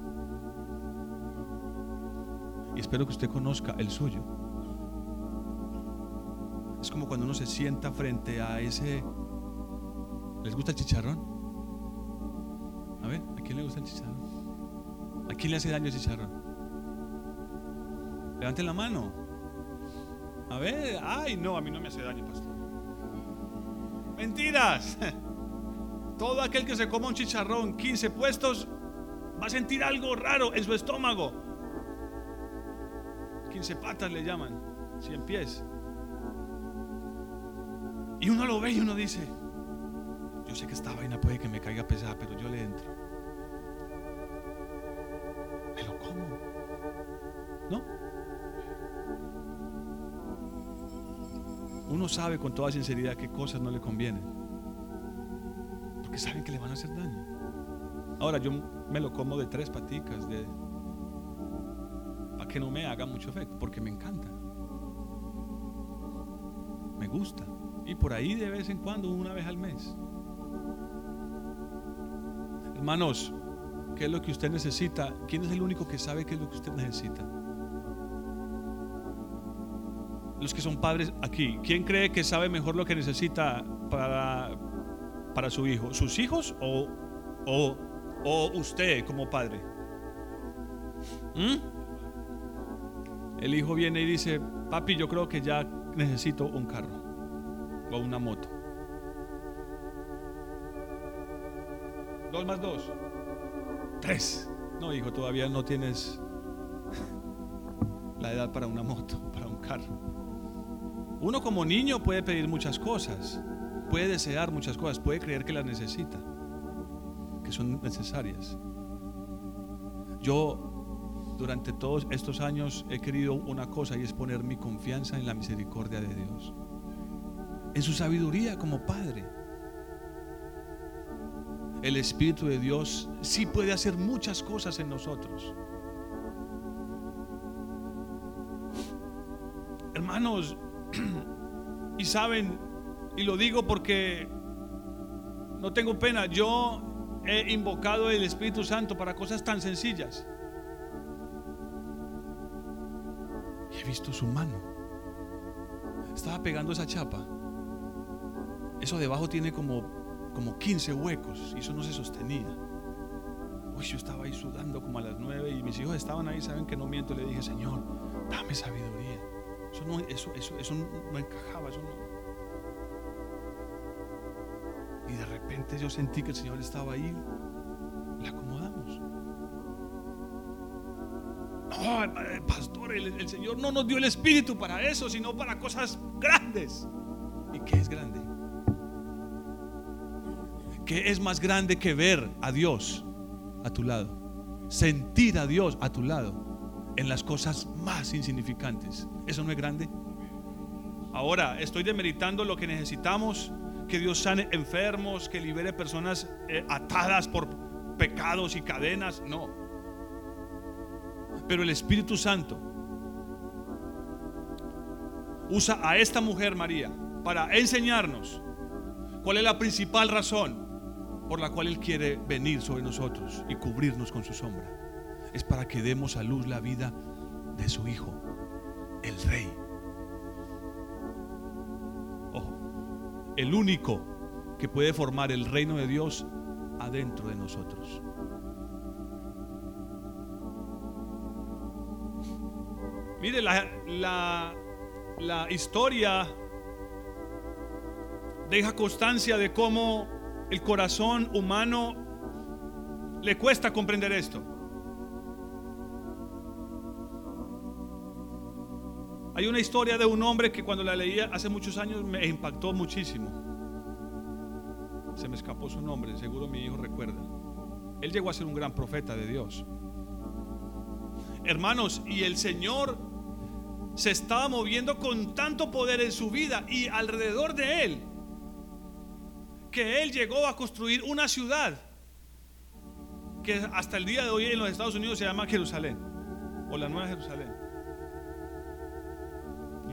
Y 2.77 2.81
espero 2.81 3.05
que 3.05 3.13
usted 3.13 3.29
conozca 3.29 3.75
el 3.79 3.91
suyo. 3.91 4.23
Es 6.81 6.91
como 6.91 7.07
cuando 7.07 7.27
uno 7.27 7.35
se 7.35 7.47
sienta 7.47 7.93
frente 7.93 8.41
a 8.41 8.61
ese 8.61 9.05
¿Les 10.43 10.55
gusta 10.55 10.73
el 10.73 10.77
chicharrón? 10.77 11.19
A 13.03 13.07
ver, 13.07 13.23
¿a 13.39 13.43
quién 13.43 13.57
le 13.57 13.63
gusta 13.63 13.81
el 13.81 13.87
chicharrón? 13.87 15.27
¿A 15.31 15.35
quién 15.35 15.51
le 15.51 15.57
hace 15.57 15.71
daño 15.71 15.87
el 15.87 15.93
chicharrón? 15.93 16.43
Levanten 18.41 18.67
la 18.67 18.73
mano. 18.73 19.13
A 20.51 20.59
ver, 20.59 20.99
ay, 21.03 21.37
no, 21.37 21.57
a 21.57 21.61
mí 21.61 21.71
no 21.71 21.81
me 21.81 21.89
hace 21.89 22.03
daño, 22.03 22.27
pastor. 22.27 22.53
Mentiras. 24.17 24.99
Todo 26.19 26.43
aquel 26.43 26.67
que 26.67 26.77
se 26.77 26.89
coma 26.89 27.09
un 27.09 27.15
chicharrón 27.15 27.77
15 27.77 28.11
puestos 28.11 28.69
va 29.41 29.47
a 29.47 29.51
sentir 29.51 29.83
algo 29.83 30.15
raro 30.15 30.55
en 30.55 30.65
su 30.65 30.75
estómago. 30.75 31.33
15 33.51 33.77
patas 33.77 34.11
le 34.11 34.25
llaman, 34.25 34.61
100 35.01 35.25
pies. 35.25 35.65
Y 38.21 38.31
uno 38.31 38.47
lo 38.47 38.61
ve 38.61 38.73
y 38.73 38.81
uno 38.81 38.95
dice, 38.95 39.27
yo 40.53 40.57
sé 40.57 40.67
que 40.67 40.75
esta 40.75 40.93
vaina 40.93 41.19
puede 41.19 41.39
que 41.39 41.49
me 41.49 41.63
caiga 41.63 41.83
pesada, 41.89 42.15
pero 42.19 42.39
yo 42.39 42.47
le 42.47 42.63
entro. 42.63 42.85
Me 45.75 45.83
lo 45.83 45.99
como. 45.99 46.29
¿No? 47.71 47.83
Uno 51.89 52.07
sabe 52.07 52.39
con 52.39 52.55
toda 52.55 52.71
sinceridad 52.71 53.15
qué 53.17 53.31
cosas 53.31 53.63
no 53.63 53.71
le 53.71 53.81
convienen. 53.81 54.23
Porque 56.03 56.19
saben 56.19 56.45
que 56.45 56.53
le 56.53 56.59
van 56.59 56.69
a 56.69 56.75
hacer 56.75 56.95
daño. 56.95 58.19
Ahora 58.21 58.37
yo 58.37 58.51
me 58.91 59.01
lo 59.01 59.11
como 59.11 59.39
de 59.39 59.47
tres 59.47 59.71
paticas, 59.71 60.29
de, 60.29 60.47
para 62.37 62.47
que 62.47 62.61
no 62.61 62.71
me 62.71 62.85
haga 62.85 63.07
mucho 63.07 63.31
efecto, 63.31 63.59
porque 63.59 63.81
me 63.81 63.89
encanta. 63.89 64.29
Me 66.99 67.09
gusta. 67.09 67.47
Y 67.87 67.95
por 67.95 68.13
ahí 68.13 68.35
de 68.35 68.51
vez 68.51 68.69
en 68.69 68.77
cuando, 68.81 69.11
una 69.11 69.33
vez 69.33 69.47
al 69.47 69.57
mes. 69.57 69.97
Hermanos, 72.83 73.33
¿qué 73.95 74.07
es 74.07 74.11
lo 74.11 74.21
que 74.21 74.33
usted 74.33 74.51
necesita? 74.51 75.15
¿Quién 75.29 75.45
es 75.45 75.53
el 75.53 75.63
único 75.63 75.87
que 75.87 75.99
sabe 75.99 76.25
qué 76.25 76.35
es 76.35 76.41
lo 76.41 76.51
que 76.51 76.57
usted 76.57 76.73
necesita? 76.73 77.23
Los 80.41 80.53
que 80.53 80.61
son 80.61 80.81
padres 80.81 81.13
aquí, 81.23 81.61
¿quién 81.63 81.85
cree 81.85 82.11
que 82.11 82.25
sabe 82.25 82.49
mejor 82.49 82.75
lo 82.75 82.85
que 82.85 82.97
necesita 82.97 83.65
para, 83.89 84.59
para 85.33 85.49
su 85.49 85.65
hijo? 85.69 85.95
¿Sus 85.95 86.19
hijos 86.19 86.57
o, 86.61 86.89
o, 87.47 88.51
usted 88.53 89.05
como 89.05 89.31
padre? 89.31 89.63
¿Mm? 91.37 91.59
El 93.43 93.55
hijo 93.55 93.77
viene 93.77 94.01
y 94.01 94.07
dice, 94.07 94.41
papi, 94.73 94.97
yo 94.97 95.07
creo 95.07 95.29
que 95.29 95.41
ya 95.41 95.63
necesito 95.95 96.47
un 96.47 96.67
carro 96.67 97.01
o 97.93 97.99
una 97.99 98.19
moto. 98.19 98.52
Dos. 102.61 102.91
Tres. 104.01 104.51
No, 104.81 104.93
hijo, 104.93 105.13
todavía 105.13 105.49
no 105.49 105.65
tienes 105.65 106.21
la 108.21 108.33
edad 108.33 108.53
para 108.53 108.67
una 108.67 108.83
moto, 108.83 109.21
para 109.33 109.47
un 109.47 109.57
carro. 109.57 110.13
Uno 111.21 111.41
como 111.41 111.65
niño 111.65 112.03
puede 112.03 112.23
pedir 112.23 112.49
muchas 112.49 112.79
cosas, 112.79 113.41
puede 113.91 114.09
desear 114.09 114.51
muchas 114.51 114.77
cosas, 114.77 114.99
puede 114.99 115.21
creer 115.21 115.45
que 115.45 115.53
las 115.53 115.65
necesita, 115.65 116.19
que 117.45 117.53
son 117.53 117.81
necesarias. 117.81 118.59
Yo 120.21 121.35
durante 121.39 121.73
todos 121.73 122.07
estos 122.11 122.41
años 122.41 122.85
he 122.91 122.99
querido 122.99 123.35
una 123.35 123.71
cosa 123.71 123.97
y 123.97 124.03
es 124.03 124.13
poner 124.13 124.43
mi 124.43 124.57
confianza 124.57 125.17
en 125.17 125.27
la 125.27 125.35
misericordia 125.35 126.01
de 126.01 126.15
Dios, 126.15 126.55
en 127.75 127.83
su 127.83 127.93
sabiduría 127.93 128.59
como 128.59 128.85
Padre. 128.85 129.25
El 131.83 131.97
Espíritu 131.97 132.47
de 132.47 132.59
Dios 132.59 133.11
sí 133.23 133.45
puede 133.45 133.73
hacer 133.73 133.97
muchas 133.97 134.43
cosas 134.43 134.79
en 134.79 134.89
nosotros. 134.89 135.53
Hermanos, 139.95 140.57
y 141.99 142.05
saben, 142.05 142.59
y 143.17 143.25
lo 143.25 143.37
digo 143.37 143.67
porque 143.67 144.29
no 145.61 145.73
tengo 145.73 145.99
pena, 145.99 146.27
yo 146.27 147.21
he 147.25 147.53
invocado 147.53 148.11
el 148.11 148.23
Espíritu 148.23 148.65
Santo 148.65 148.97
para 148.97 149.15
cosas 149.15 149.43
tan 149.43 149.61
sencillas. 149.61 150.27
Y 153.73 153.81
he 153.81 153.85
visto 153.85 154.13
su 154.13 154.27
mano. 154.27 154.61
Estaba 156.15 156.43
pegando 156.43 156.73
esa 156.73 156.87
chapa. 156.87 157.27
Eso 158.81 158.99
debajo 158.99 159.29
tiene 159.29 159.53
como, 159.53 160.02
como 160.35 160.59
15 160.59 160.95
huecos 160.95 161.53
y 161.57 161.61
eso 161.61 161.73
no 161.73 161.83
se 161.83 161.93
sostenía. 161.93 162.49
Uy, 163.75 163.85
yo 163.85 163.97
estaba 163.97 164.25
ahí 164.25 164.33
sudando 164.33 164.83
como 164.83 164.99
a 164.99 165.03
las 165.03 165.19
9 165.19 165.51
y 165.51 165.63
mis 165.63 165.79
hijos 165.79 165.97
estaban 165.97 166.29
ahí, 166.29 166.41
saben 166.41 166.67
que 166.67 166.77
no 166.77 166.87
miento. 166.87 167.15
Le 167.15 167.25
dije, 167.25 167.43
Señor, 167.43 167.83
dame 168.31 168.55
sabiduría. 168.55 169.21
Eso 169.73 169.85
no, 169.87 170.01
eso, 170.01 170.33
eso, 170.35 170.59
eso 170.59 170.75
no 170.75 171.19
encajaba. 171.19 171.71
Y 175.09 175.13
de 175.15 175.27
repente 175.27 175.79
yo 175.79 175.89
sentí 175.91 176.23
que 176.23 176.31
el 176.31 176.37
Señor 176.37 176.59
estaba 176.61 176.95
ahí. 176.95 177.15
Le 178.21 178.29
acomodamos. 178.29 179.01
No, 181.71 182.47
pastor, 182.47 182.95
el, 182.95 183.21
el 183.21 183.29
Señor 183.29 183.59
no 183.59 183.73
nos 183.73 183.87
dio 183.87 183.97
el 183.97 184.05
espíritu 184.05 184.57
para 184.57 184.83
eso, 184.83 185.09
sino 185.09 185.35
para 185.35 185.59
cosas 185.59 185.99
grandes. 186.21 186.87
¿Y 187.53 187.61
qué 187.61 187.79
es 187.79 187.89
grande? 187.89 188.22
¿Qué 190.85 191.11
es 191.11 191.21
más 191.21 191.41
grande 191.41 191.77
que 191.77 191.95
ver 191.95 192.29
a 192.41 192.51
Dios 192.51 193.05
a 193.65 193.71
tu 193.71 193.83
lado? 193.83 194.67
Sentir 194.69 195.39
a 195.39 195.47
Dios 195.47 195.79
a 195.81 195.91
tu 195.91 196.03
lado 196.03 196.93
en 196.97 197.09
las 197.09 197.23
cosas 197.23 197.67
más 197.77 198.13
insignificantes. 198.15 199.09
¿Eso 199.27 199.45
no 199.45 199.51
es 199.53 199.57
grande? 199.57 199.89
Ahora, 201.13 201.61
estoy 201.61 201.83
demeritando 201.83 202.45
lo 202.45 202.57
que 202.57 202.67
necesitamos, 202.67 203.53
que 203.87 203.99
Dios 203.99 204.19
sane 204.19 204.49
enfermos, 204.51 205.29
que 205.29 205.41
libere 205.41 205.73
personas 205.73 206.29
eh, 206.49 206.65
atadas 206.69 207.29
por 207.29 207.49
pecados 207.97 208.57
y 208.57 208.63
cadenas, 208.63 209.23
no. 209.27 209.49
Pero 211.47 211.63
el 211.63 211.71
Espíritu 211.71 212.17
Santo 212.17 212.59
usa 215.51 215.79
a 215.83 215.99
esta 215.99 216.21
mujer 216.21 216.57
María 216.57 216.91
para 217.23 217.55
enseñarnos 217.57 218.41
cuál 219.23 219.37
es 219.37 219.45
la 219.45 219.59
principal 219.59 220.09
razón 220.09 220.62
por 221.29 221.41
la 221.41 221.51
cual 221.51 221.67
Él 221.67 221.79
quiere 221.79 222.17
venir 222.17 222.61
sobre 222.61 222.83
nosotros 222.83 223.45
y 223.49 223.57
cubrirnos 223.57 224.13
con 224.13 224.25
su 224.25 224.35
sombra 224.35 224.83
es 225.33 225.45
para 225.45 225.67
que 225.67 225.83
demos 225.83 226.17
a 226.17 226.23
luz 226.23 226.47
la 226.47 226.61
vida 226.61 226.93
de 227.57 227.69
su 227.69 227.89
Hijo, 227.89 228.13
el 229.03 229.17
Rey. 229.23 229.53
Ojo, 232.33 233.35
el 233.37 233.55
único 233.55 234.57
que 234.59 234.69
puede 234.69 234.93
formar 234.93 235.33
el 235.33 235.47
reino 235.47 235.77
de 235.77 235.87
Dios 235.87 236.27
adentro 236.81 237.29
de 237.29 237.35
nosotros. 237.35 238.03
Mire, 243.21 243.41
la, 243.41 243.65
la, 243.87 244.55
la 245.19 245.51
historia 245.51 246.27
deja 248.51 248.75
constancia 248.75 249.39
de 249.39 249.53
cómo 249.53 250.09
el 250.53 250.61
corazón 250.61 251.31
humano 251.33 251.95
le 253.23 253.39
cuesta 253.39 253.73
comprender 253.73 254.13
esto. 254.13 254.43
Hay 259.35 259.47
una 259.47 259.59
historia 259.59 259.97
de 259.97 260.05
un 260.05 260.23
hombre 260.23 260.53
que 260.53 260.63
cuando 260.63 260.85
la 260.85 260.95
leía 260.95 261.31
hace 261.33 261.49
muchos 261.49 261.79
años 261.79 262.05
me 262.05 262.27
impactó 262.27 262.75
muchísimo. 262.75 263.31
Se 265.15 265.27
me 265.27 265.37
escapó 265.37 265.71
su 265.71 265.81
nombre, 265.81 266.19
seguro 266.19 266.47
mi 266.47 266.67
hijo 266.67 266.77
recuerda. 266.77 267.23
Él 268.03 268.13
llegó 268.13 268.29
a 268.29 268.35
ser 268.35 268.45
un 268.45 268.53
gran 268.53 268.75
profeta 268.75 269.17
de 269.17 269.27
Dios. 269.27 269.65
Hermanos, 271.45 272.03
y 272.05 272.25
el 272.25 272.37
Señor 272.37 272.99
se 273.95 274.11
estaba 274.11 274.51
moviendo 274.51 274.99
con 274.99 275.35
tanto 275.35 275.71
poder 275.71 276.03
en 276.03 276.13
su 276.13 276.31
vida 276.31 276.67
y 276.69 276.89
alrededor 276.89 277.55
de 277.55 277.85
él, 277.85 278.12
que 279.73 280.03
él 280.03 280.13
llegó 280.13 280.47
a 280.47 280.55
construir 280.55 281.03
una 281.03 281.27
ciudad 281.27 281.81
que 283.43 283.55
hasta 283.73 283.97
el 283.97 284.05
día 284.05 284.23
de 284.23 284.31
hoy 284.31 284.45
en 284.45 284.59
los 284.59 284.71
Estados 284.71 284.95
Unidos 284.95 285.19
se 285.19 285.25
llama 285.25 285.47
Jerusalén, 285.47 285.99
o 286.71 286.79
la 286.79 286.89
Nueva 286.89 287.09
Jerusalén. 287.09 287.53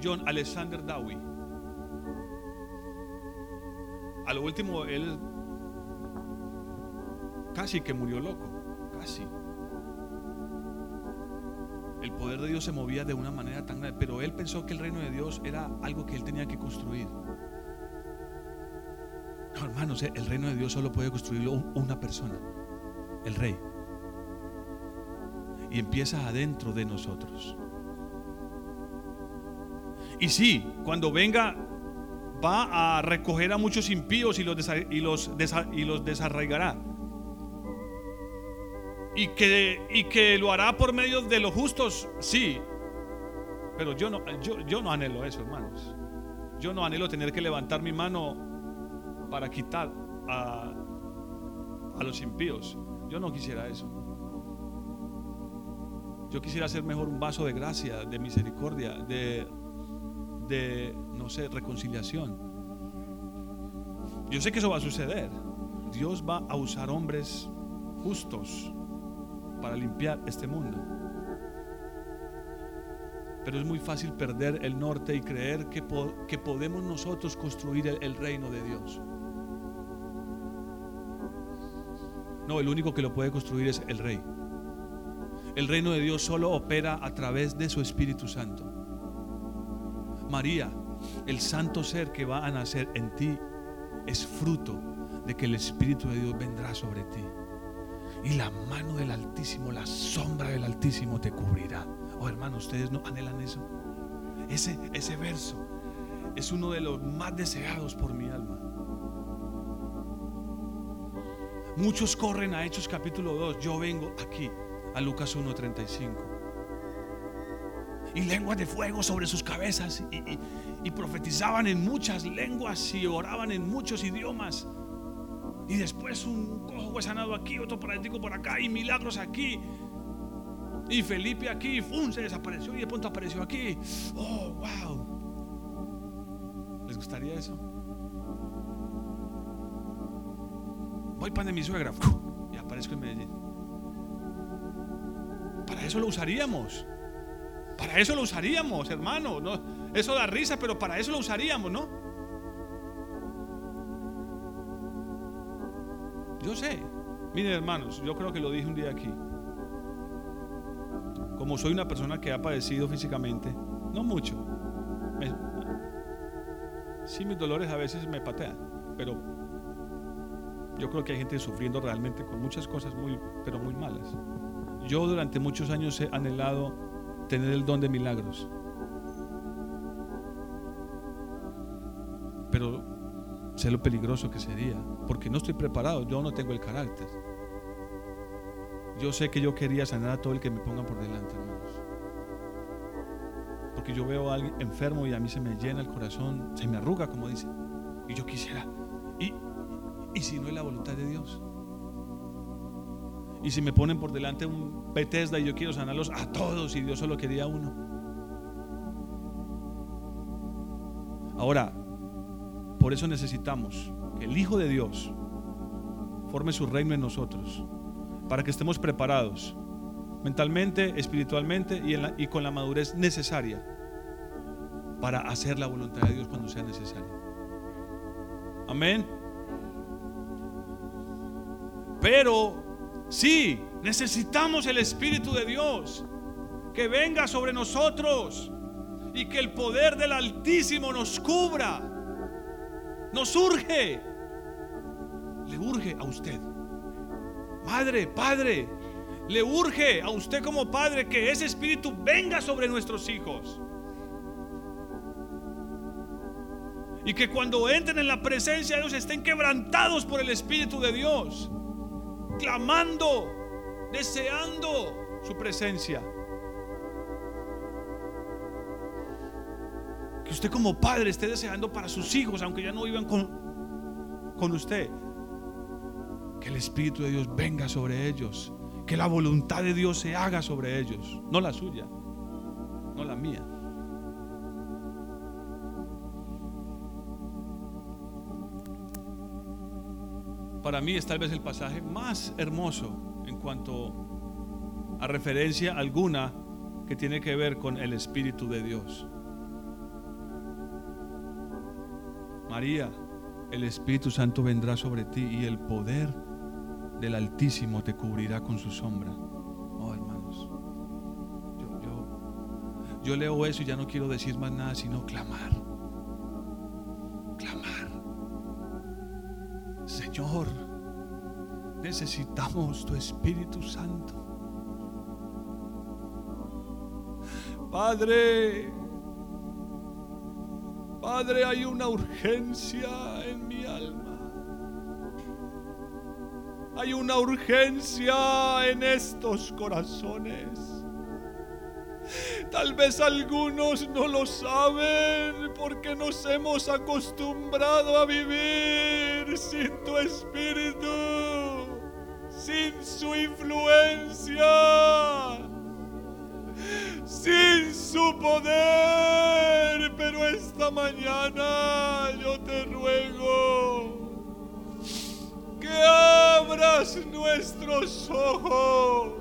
John 0.03 0.21
Alexander 0.27 0.85
Dowie. 0.85 1.17
A 4.27 4.33
lo 4.33 4.43
último, 4.43 4.85
él 4.85 5.17
casi 7.55 7.81
que 7.81 7.93
murió 7.93 8.19
loco, 8.19 8.47
casi. 8.99 9.25
El 12.01 12.11
poder 12.13 12.39
de 12.39 12.47
Dios 12.49 12.63
se 12.63 12.71
movía 12.71 13.03
de 13.03 13.13
una 13.13 13.31
manera 13.31 13.65
tan 13.65 13.81
grande, 13.81 13.97
pero 13.99 14.21
él 14.21 14.33
pensó 14.33 14.65
que 14.65 14.73
el 14.73 14.79
reino 14.79 14.99
de 14.99 15.09
Dios 15.09 15.41
era 15.43 15.69
algo 15.81 16.05
que 16.05 16.15
él 16.15 16.23
tenía 16.23 16.45
que 16.45 16.57
construir. 16.57 17.07
No, 19.59 19.65
hermanos, 19.65 20.03
el 20.03 20.25
reino 20.25 20.47
de 20.47 20.55
Dios 20.55 20.73
solo 20.73 20.91
puede 20.91 21.09
construirlo 21.09 21.51
una 21.75 21.99
persona, 21.99 22.39
el 23.25 23.35
rey. 23.35 23.57
Y 25.69 25.79
empieza 25.79 26.27
adentro 26.27 26.71
de 26.71 26.85
nosotros. 26.85 27.57
Y 30.19 30.29
sí, 30.29 30.65
cuando 30.83 31.11
venga 31.11 31.55
va 32.43 32.97
a 32.97 33.01
recoger 33.01 33.51
a 33.51 33.57
muchos 33.57 33.89
impíos 33.89 34.39
y 34.39 34.43
los, 34.43 34.69
y 34.89 35.01
los, 35.01 35.31
y 35.73 35.83
los 35.83 36.05
desarraigará. 36.05 36.77
Y 39.15 39.29
que, 39.29 39.85
y 39.89 40.05
que 40.05 40.37
lo 40.37 40.53
hará 40.53 40.77
por 40.77 40.93
medio 40.93 41.21
de 41.21 41.39
los 41.39 41.53
justos, 41.53 42.09
sí. 42.19 42.59
Pero 43.77 43.95
yo 43.95 44.09
no, 44.09 44.23
yo, 44.41 44.59
yo 44.61 44.81
no 44.81 44.91
anhelo 44.91 45.25
eso, 45.25 45.41
hermanos. 45.41 45.95
Yo 46.59 46.73
no 46.73 46.85
anhelo 46.85 47.09
tener 47.09 47.31
que 47.31 47.41
levantar 47.41 47.81
mi 47.81 47.91
mano 47.91 48.48
para 49.29 49.49
quitar 49.49 49.91
a, 50.27 50.73
a 51.99 52.03
los 52.03 52.21
impíos. 52.21 52.77
Yo 53.09 53.19
no 53.19 53.31
quisiera 53.31 53.67
eso. 53.67 53.87
Yo 56.29 56.41
quisiera 56.41 56.67
ser 56.67 56.83
mejor 56.83 57.07
un 57.07 57.19
vaso 57.19 57.45
de 57.45 57.53
gracia, 57.53 58.05
de 58.05 58.19
misericordia, 58.19 58.93
de 58.93 59.47
de, 60.49 60.97
no 61.13 61.29
sé, 61.29 61.47
reconciliación. 61.47 62.37
Yo 64.29 64.41
sé 64.41 64.51
que 64.51 64.59
eso 64.59 64.69
va 64.69 64.77
a 64.77 64.81
suceder. 64.81 65.29
Dios 65.91 66.23
va 66.27 66.43
a 66.49 66.55
usar 66.55 66.89
hombres 66.89 67.49
justos 68.03 68.73
para 69.61 69.75
limpiar 69.75 70.21
este 70.25 70.47
mundo. 70.47 70.77
Pero 73.45 73.59
es 73.59 73.65
muy 73.65 73.79
fácil 73.79 74.13
perder 74.13 74.63
el 74.63 74.77
norte 74.77 75.15
y 75.15 75.21
creer 75.21 75.69
que, 75.69 75.83
que 76.27 76.37
podemos 76.37 76.83
nosotros 76.83 77.37
construir 77.37 77.97
el 78.01 78.15
reino 78.15 78.51
de 78.51 78.61
Dios. 78.61 79.01
No, 82.49 82.59
el 82.59 82.67
único 82.67 82.95
que 82.95 83.03
lo 83.03 83.13
puede 83.13 83.29
construir 83.29 83.67
es 83.67 83.83
el 83.87 83.99
rey. 83.99 84.19
El 85.55 85.67
reino 85.67 85.91
de 85.91 85.99
Dios 85.99 86.23
solo 86.23 86.49
opera 86.49 86.97
a 86.99 87.13
través 87.13 87.55
de 87.55 87.69
su 87.69 87.79
Espíritu 87.79 88.27
Santo. 88.27 88.65
María, 90.31 90.73
el 91.27 91.41
santo 91.41 91.83
ser 91.83 92.11
que 92.11 92.25
va 92.25 92.43
a 92.43 92.49
nacer 92.49 92.89
en 92.95 93.13
ti 93.15 93.37
es 94.07 94.25
fruto 94.25 94.81
de 95.27 95.35
que 95.35 95.45
el 95.45 95.53
Espíritu 95.53 96.07
de 96.07 96.21
Dios 96.21 96.39
vendrá 96.39 96.73
sobre 96.73 97.03
ti. 97.03 97.23
Y 98.23 98.33
la 98.33 98.49
mano 98.49 98.95
del 98.95 99.11
Altísimo, 99.11 99.71
la 99.71 99.85
sombra 99.85 100.49
del 100.49 100.63
Altísimo 100.63 101.21
te 101.21 101.31
cubrirá. 101.31 101.85
Oh 102.19 102.27
hermano, 102.27 102.57
ustedes 102.57 102.91
no 102.91 103.03
anhelan 103.05 103.39
eso. 103.41 103.63
Ese, 104.49 104.79
ese 104.93 105.15
verso 105.17 105.55
es 106.35 106.51
uno 106.51 106.71
de 106.71 106.81
los 106.81 106.99
más 106.99 107.35
deseados 107.35 107.93
por 107.93 108.15
mi 108.15 108.27
alma. 108.27 108.58
Muchos 111.79 112.15
corren 112.17 112.53
a 112.53 112.65
Hechos 112.65 112.89
capítulo 112.89 113.35
2. 113.35 113.59
Yo 113.59 113.79
vengo 113.79 114.13
aquí 114.21 114.51
a 114.93 114.99
Lucas 114.99 115.37
1.35. 115.37 116.11
y 118.15 118.23
lenguas 118.23 118.57
de 118.57 118.65
fuego 118.65 119.01
sobre 119.01 119.25
sus 119.27 119.41
cabezas 119.43 120.03
y, 120.11 120.91
profetizaban 120.91 121.67
en 121.67 121.85
muchas 121.85 122.25
lenguas 122.25 122.93
y 122.93 123.07
oraban 123.07 123.53
en 123.53 123.69
muchos 123.69 124.03
idiomas. 124.03 124.67
Y 125.69 125.77
después 125.77 126.25
un 126.25 126.67
cojo 126.67 126.91
fue 126.91 127.01
sanado 127.01 127.33
aquí, 127.33 127.59
otro 127.59 127.79
paralítico 127.79 128.19
por 128.19 128.33
acá 128.33 128.59
y 128.59 128.67
milagros 128.67 129.17
aquí. 129.17 129.61
Y 130.89 131.01
Felipe 131.01 131.47
aquí, 131.47 131.79
¡fum! 131.81 132.11
se 132.11 132.23
desapareció 132.23 132.75
y 132.75 132.79
de 132.81 132.87
pronto 132.87 133.07
apareció 133.07 133.41
aquí. 133.41 133.77
¡Oh, 134.15 134.51
wow! 134.51 135.07
¿Les 136.87 136.97
gustaría 136.97 137.35
eso? 137.35 137.68
Voy 141.19 141.31
de 141.31 141.51
mi 141.51 141.63
suegra 141.63 141.91
y 142.51 142.57
aparezco 142.57 142.93
en 142.93 142.99
Medellín. 143.01 143.29
Para 145.67 145.85
eso 145.85 145.99
lo 145.99 146.07
usaríamos. 146.07 146.87
Para 147.77 147.99
eso 147.99 148.15
lo 148.15 148.21
usaríamos, 148.21 148.89
hermano. 148.89 149.41
¿no? 149.41 149.61
Eso 149.93 150.15
da 150.15 150.25
risa, 150.27 150.57
pero 150.57 150.79
para 150.79 150.97
eso 150.97 151.11
lo 151.11 151.17
usaríamos, 151.17 151.71
¿no? 151.71 151.87
Yo 156.41 156.55
sé. 156.55 156.81
Miren, 157.33 157.51
hermanos, 157.51 158.01
yo 158.03 158.15
creo 158.15 158.31
que 158.31 158.39
lo 158.39 158.49
dije 158.49 158.67
un 158.67 158.75
día 158.75 158.89
aquí. 158.89 159.13
Como 161.37 161.57
soy 161.57 161.73
una 161.73 161.87
persona 161.87 162.19
que 162.19 162.31
ha 162.31 162.41
padecido 162.41 162.87
físicamente, 162.87 163.53
no 163.93 164.03
mucho. 164.03 164.35
sí, 167.05 167.25
mis 167.25 167.37
dolores 167.37 167.69
a 167.69 167.75
veces 167.75 168.07
me 168.07 168.21
patean, 168.21 168.57
pero 168.97 169.38
yo 170.79 170.89
creo 170.89 171.03
que 171.03 171.11
hay 171.11 171.17
gente 171.19 171.37
sufriendo 171.37 171.81
realmente 171.81 172.25
con 172.25 172.41
muchas 172.41 172.67
cosas 172.67 172.95
muy, 172.95 173.19
pero 173.43 173.59
muy 173.59 173.75
malas. 173.75 174.15
Yo 174.87 175.05
durante 175.05 175.39
muchos 175.39 175.69
años 175.69 175.99
he 175.99 176.09
anhelado 176.11 176.73
tener 177.27 177.51
el 177.51 177.65
don 177.65 177.81
de 177.81 177.89
milagros. 177.89 178.49
Pero 182.51 183.53
sé 183.55 183.69
lo 183.69 183.83
peligroso 183.83 184.31
que 184.31 184.39
sería, 184.39 184.81
porque 185.05 185.29
no 185.29 185.37
estoy 185.37 185.53
preparado, 185.53 186.07
yo 186.07 186.21
no 186.21 186.31
tengo 186.31 186.53
el 186.53 186.59
carácter. 186.59 187.07
Yo 188.97 189.13
sé 189.13 189.29
que 189.29 189.41
yo 189.41 189.53
quería 189.53 189.85
sanar 189.85 190.11
a 190.11 190.17
todo 190.17 190.33
el 190.33 190.39
que 190.39 190.49
me 190.49 190.59
ponga 190.59 190.85
por 190.85 190.99
delante, 190.99 191.35
hermanos. 191.35 191.81
Porque 193.75 193.93
yo 193.93 194.05
veo 194.05 194.29
a 194.29 194.35
alguien 194.35 194.55
enfermo 194.59 195.05
y 195.05 195.13
a 195.13 195.19
mí 195.19 195.29
se 195.29 195.39
me 195.39 195.55
llena 195.55 195.81
el 195.81 195.87
corazón, 195.87 196.51
se 196.55 196.67
me 196.67 196.77
arruga, 196.77 197.07
como 197.07 197.27
dice. 197.27 197.47
Y 198.07 198.13
yo 198.13 198.25
quisiera. 198.25 198.65
Y, 199.19 199.33
y 200.13 200.21
si 200.21 200.39
no 200.39 200.47
es 200.47 200.53
la 200.53 200.61
voluntad 200.61 200.93
de 200.93 201.07
Dios. 201.07 201.41
Y 203.43 203.51
si 203.51 203.61
me 203.61 203.71
ponen 203.71 203.99
por 203.99 204.11
delante 204.11 204.45
un 204.45 204.93
Bethesda 204.93 205.39
y 205.39 205.45
yo 205.45 205.55
quiero 205.55 205.71
sanarlos 205.71 206.11
a 206.13 206.31
todos 206.31 206.75
y 206.75 206.81
Dios 206.81 206.99
solo 206.99 207.15
quería 207.15 207.47
uno. 207.47 207.73
Ahora, 211.37 211.73
por 212.79 212.91
eso 212.91 213.07
necesitamos 213.07 213.93
que 214.19 214.25
el 214.25 214.37
Hijo 214.37 214.57
de 214.57 214.67
Dios 214.67 215.13
forme 216.29 216.51
su 216.51 216.65
reino 216.65 216.93
en 216.93 217.01
nosotros, 217.01 217.63
para 218.27 218.43
que 218.43 218.51
estemos 218.51 218.77
preparados 218.77 219.55
mentalmente, 220.23 220.99
espiritualmente 220.99 221.77
y, 221.77 221.95
y 222.21 222.27
con 222.27 222.43
la 222.43 222.51
madurez 222.51 222.93
necesaria 222.95 223.65
para 225.01 225.21
hacer 225.21 225.57
la 225.57 225.67
voluntad 225.67 226.01
de 226.01 226.15
Dios 226.15 226.27
cuando 226.27 226.49
sea 226.49 226.63
necesario. 226.63 227.07
Amén. 228.67 229.18
Pero 232.01 232.69
Sí, 233.09 233.59
necesitamos 233.81 234.67
el 234.67 234.77
Espíritu 234.77 235.33
de 235.33 235.45
Dios 235.45 236.05
que 236.75 236.87
venga 236.87 237.27
sobre 237.27 237.51
nosotros 237.51 238.51
y 239.15 239.25
que 239.25 239.39
el 239.39 239.51
poder 239.53 239.97
del 239.97 240.11
Altísimo 240.11 240.93
nos 240.93 241.19
cubra. 241.19 241.81
Nos 243.11 243.35
urge. 243.35 243.99
Le 245.47 245.57
urge 245.57 245.97
a 245.99 246.03
usted. 246.03 246.39
Madre, 247.65 248.05
padre, 248.05 248.69
le 249.27 249.41
urge 249.41 250.03
a 250.03 250.11
usted 250.11 250.43
como 250.43 250.69
padre 250.69 251.09
que 251.09 251.31
ese 251.31 251.45
Espíritu 251.45 251.91
venga 252.03 252.41
sobre 252.41 252.67
nuestros 252.67 253.09
hijos. 253.09 253.59
Y 257.03 257.15
que 257.15 257.27
cuando 257.27 257.67
entren 257.67 257.97
en 257.97 258.07
la 258.07 258.21
presencia 258.21 258.75
de 258.75 258.83
Dios 258.83 258.93
estén 258.93 259.23
quebrantados 259.23 260.05
por 260.05 260.19
el 260.19 260.29
Espíritu 260.29 260.79
de 260.79 260.91
Dios 260.93 261.49
clamando, 262.39 263.89
deseando 263.91 265.19
su 265.21 265.35
presencia. 265.37 266.01
Que 270.25 270.31
usted 270.31 270.49
como 270.49 270.79
padre 270.79 271.09
esté 271.09 271.27
deseando 271.27 271.71
para 271.71 271.87
sus 271.87 272.15
hijos, 272.15 272.41
aunque 272.41 272.63
ya 272.63 272.71
no 272.71 272.83
vivan 272.83 273.05
con, 273.05 274.33
con 274.37 274.51
usted. 274.53 274.89
Que 276.39 276.49
el 276.49 276.55
Espíritu 276.55 277.03
de 277.03 277.11
Dios 277.11 277.35
venga 277.35 277.67
sobre 277.67 278.07
ellos. 278.07 278.53
Que 278.87 278.97
la 278.97 279.07
voluntad 279.07 279.61
de 279.61 279.73
Dios 279.73 279.99
se 279.99 280.15
haga 280.15 280.41
sobre 280.41 280.79
ellos. 280.79 281.21
No 281.29 281.41
la 281.41 281.53
suya, 281.53 281.85
no 281.85 283.03
la 283.03 283.15
mía. 283.15 283.45
Para 290.69 290.81
mí 290.81 290.95
es 290.95 291.07
tal 291.07 291.17
vez 291.17 291.31
el 291.31 291.41
pasaje 291.41 291.81
más 291.81 292.31
hermoso 292.37 293.23
en 293.25 293.39
cuanto 293.39 294.97
a 295.01 295.07
referencia 295.07 295.73
alguna 295.73 296.31
que 296.87 296.95
tiene 296.95 297.19
que 297.19 297.35
ver 297.35 297.57
con 297.57 297.77
el 297.77 297.91
Espíritu 297.91 298.47
de 298.47 298.61
Dios. 298.61 299.07
María, 302.51 302.91
el 303.51 303.63
Espíritu 303.63 304.11
Santo 304.11 304.43
vendrá 304.43 304.77
sobre 304.77 305.05
ti 305.05 305.23
y 305.23 305.45
el 305.45 305.57
poder 305.57 306.13
del 307.01 307.15
Altísimo 307.15 307.83
te 307.83 307.95
cubrirá 307.95 308.39
con 308.39 308.59
su 308.59 308.69
sombra. 308.69 309.11
Oh, 309.11 309.91
hermanos, 309.91 310.51
yo, 313.01 313.15
leo 313.15 313.43
eso 313.47 313.63
y 313.63 313.65
ya 313.65 313.75
no 313.75 313.87
quiero 313.87 314.07
decir 314.07 314.37
más 314.37 314.51
nada 314.51 314.75
sino 314.75 315.03
clamar. 315.07 315.49
Señor, 319.89 320.47
necesitamos 321.81 322.85
tu 322.85 322.95
Espíritu 322.95 323.61
Santo. 323.61 324.13
Padre, 327.71 328.73
Padre, 331.01 331.45
hay 331.45 331.65
una 331.65 331.87
urgencia 331.87 333.23
en 333.25 333.47
mi 333.47 333.65
alma. 333.65 334.19
Hay 336.75 336.93
una 336.93 337.17
urgencia 337.17 338.69
en 338.69 338.83
estos 338.83 339.51
corazones. 339.53 340.79
Tal 342.51 342.73
vez 342.73 342.99
algunos 342.99 343.87
no 343.89 344.07
lo 344.07 344.25
saben 344.25 345.53
porque 345.55 345.95
nos 345.95 346.25
hemos 346.25 346.67
acostumbrado 346.67 347.97
a 347.97 348.05
vivir 348.05 349.37
sin 349.37 349.71
tu 349.83 349.97
espíritu, 349.97 350.87
sin 352.49 352.83
su 352.83 353.15
influencia, 353.15 354.43
sin 357.05 357.75
su 357.75 358.17
poder. 358.19 359.93
Pero 359.95 360.27
esta 360.27 360.71
mañana 360.71 362.11
yo 362.21 362.39
te 362.39 362.63
ruego 362.65 364.09
que 365.59 365.69
abras 365.69 366.97
nuestros 367.11 368.09
ojos 368.09 369.13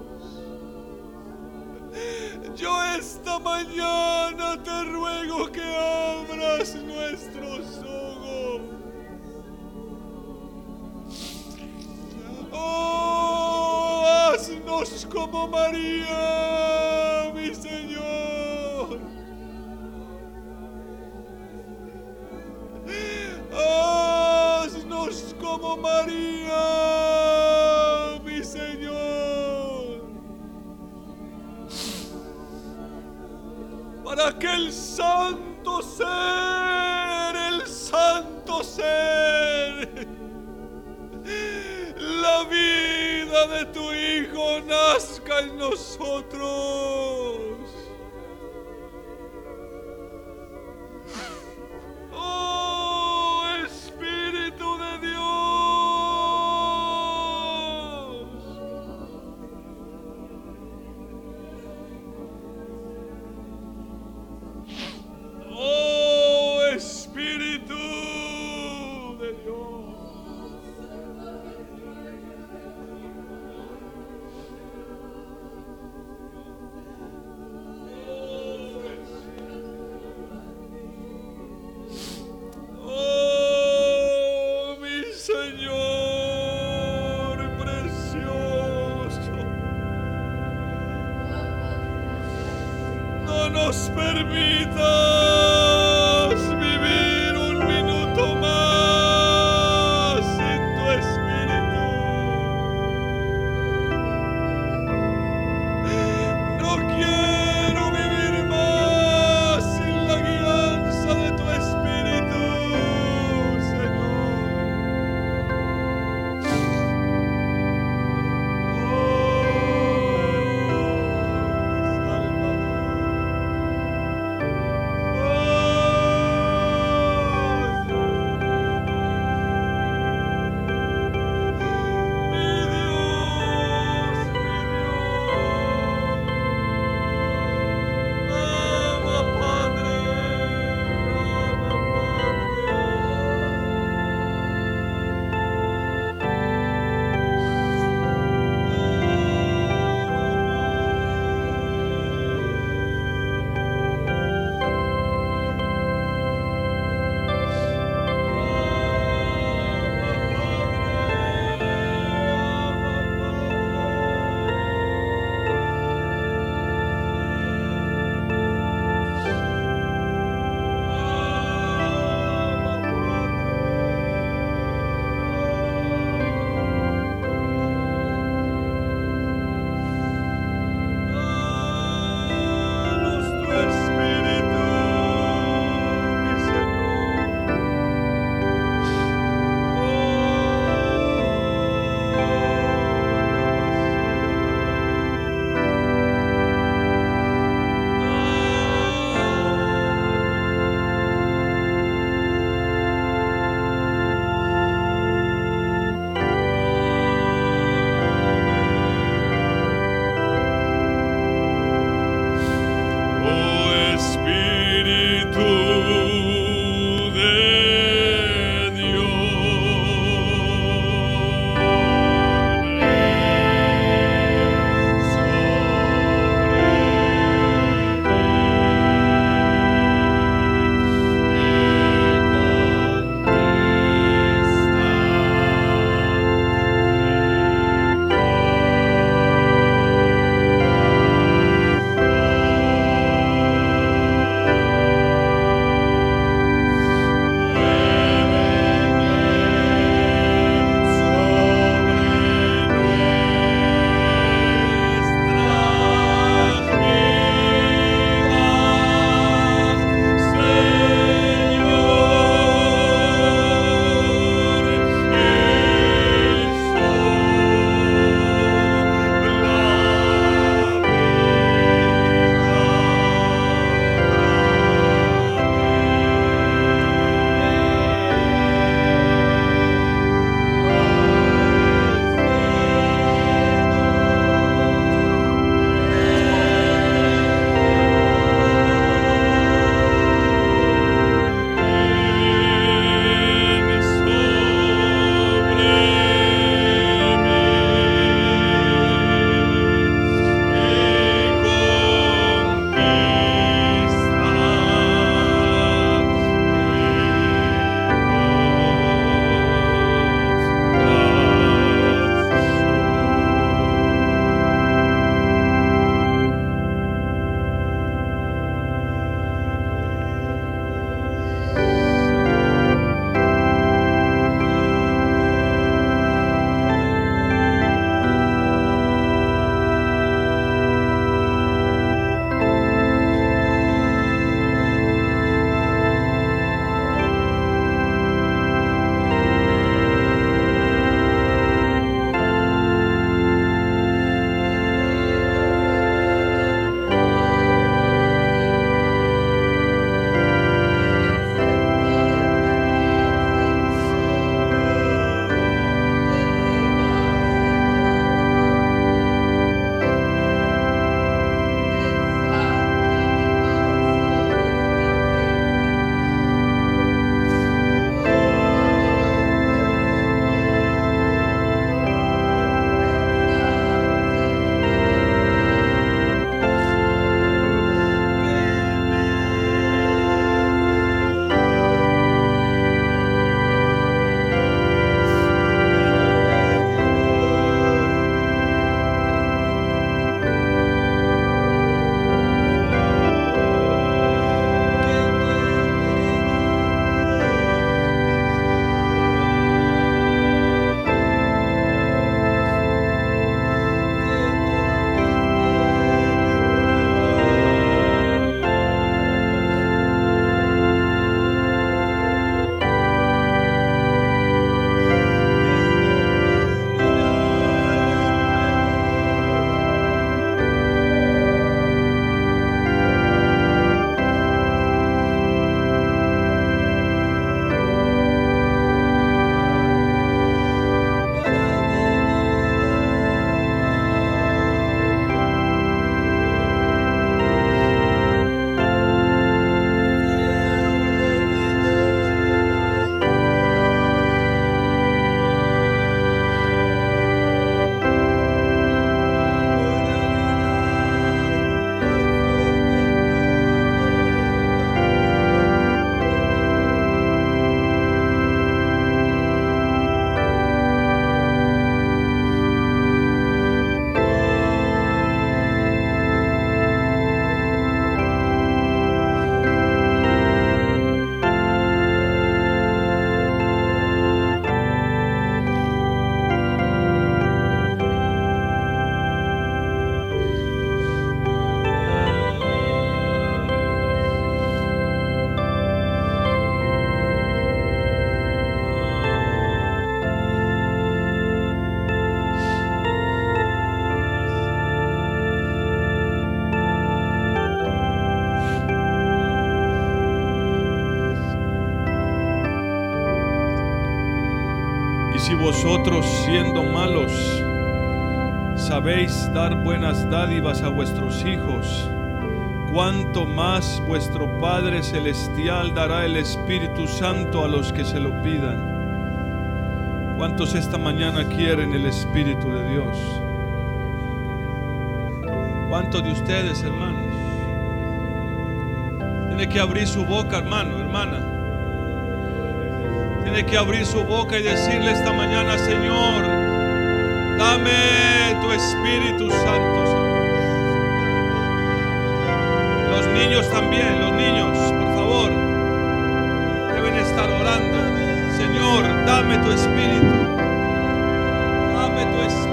yo 2.57 2.85
esta 2.99 3.39
mañana 3.39 4.63
te 4.63 4.85
ruego 4.85 5.51
que 5.53 5.63
abras 5.63 6.75
nuestros 6.77 7.79
ojos. 7.85 8.61
Oh, 12.53 12.98
como 15.13 15.49
María, 15.49 17.33
mi 17.35 17.55
Señor. 17.55 18.99
Haznos 23.53 25.35
como 25.41 25.77
María, 25.77 26.61
mi 28.25 28.43
Señor. 28.45 29.29
para 34.09 34.33
que 34.39 34.47
el 34.47 34.73
santo 34.73 35.83
ser, 35.83 36.07
nazca 44.69 45.41
en 45.41 45.59
nosotros. 45.59 46.88
Vosotros 505.63 506.07
siendo 506.25 506.63
malos 506.63 507.11
sabéis 508.55 509.29
dar 509.35 509.65
buenas 509.65 510.09
dádivas 510.09 510.63
a 510.63 510.69
vuestros 510.69 511.25
hijos, 511.25 511.91
cuanto 512.73 513.27
más 513.27 513.83
vuestro 513.89 514.39
Padre 514.41 514.85
Celestial 514.85 515.75
dará 515.75 516.05
el 516.05 516.17
Espíritu 516.17 516.87
Santo 516.87 517.45
a 517.45 517.49
los 517.49 517.73
que 517.73 517.85
se 517.85 517.99
lo 517.99 518.23
pidan. 518.23 520.15
¿Cuántos 520.17 520.55
esta 520.55 520.79
mañana 520.79 521.25
quieren 521.25 521.75
el 521.75 521.87
Espíritu 521.87 522.53
de 522.53 522.71
Dios? 522.71 522.97
¿Cuántos 525.69 526.05
de 526.05 526.13
ustedes, 526.13 526.63
hermanos? 526.63 527.13
Tiene 529.27 529.49
que 529.49 529.59
abrir 529.59 529.89
su 529.89 530.05
boca, 530.05 530.39
hermano, 530.39 530.79
hermana. 530.79 531.38
Tiene 533.39 533.53
que 533.53 533.57
abrir 533.57 533.87
su 533.87 534.03
boca 534.03 534.37
y 534.37 534.43
decirle 534.43 534.91
esta 534.91 535.13
mañana, 535.13 535.57
Señor, 535.59 536.27
dame 537.39 538.35
tu 538.43 538.51
Espíritu 538.51 539.31
Santo. 539.31 539.85
Los 542.91 543.07
niños 543.15 543.49
también, 543.53 544.01
los 544.01 544.13
niños, 544.15 544.59
por 544.73 544.95
favor, 544.97 545.31
deben 546.75 546.97
estar 546.97 547.31
orando. 547.31 547.79
Señor, 548.39 549.07
dame 549.07 549.39
tu 549.39 549.53
Espíritu. 549.53 550.17
Dame 551.77 552.07
tu 552.07 552.23
Espíritu 552.23 552.48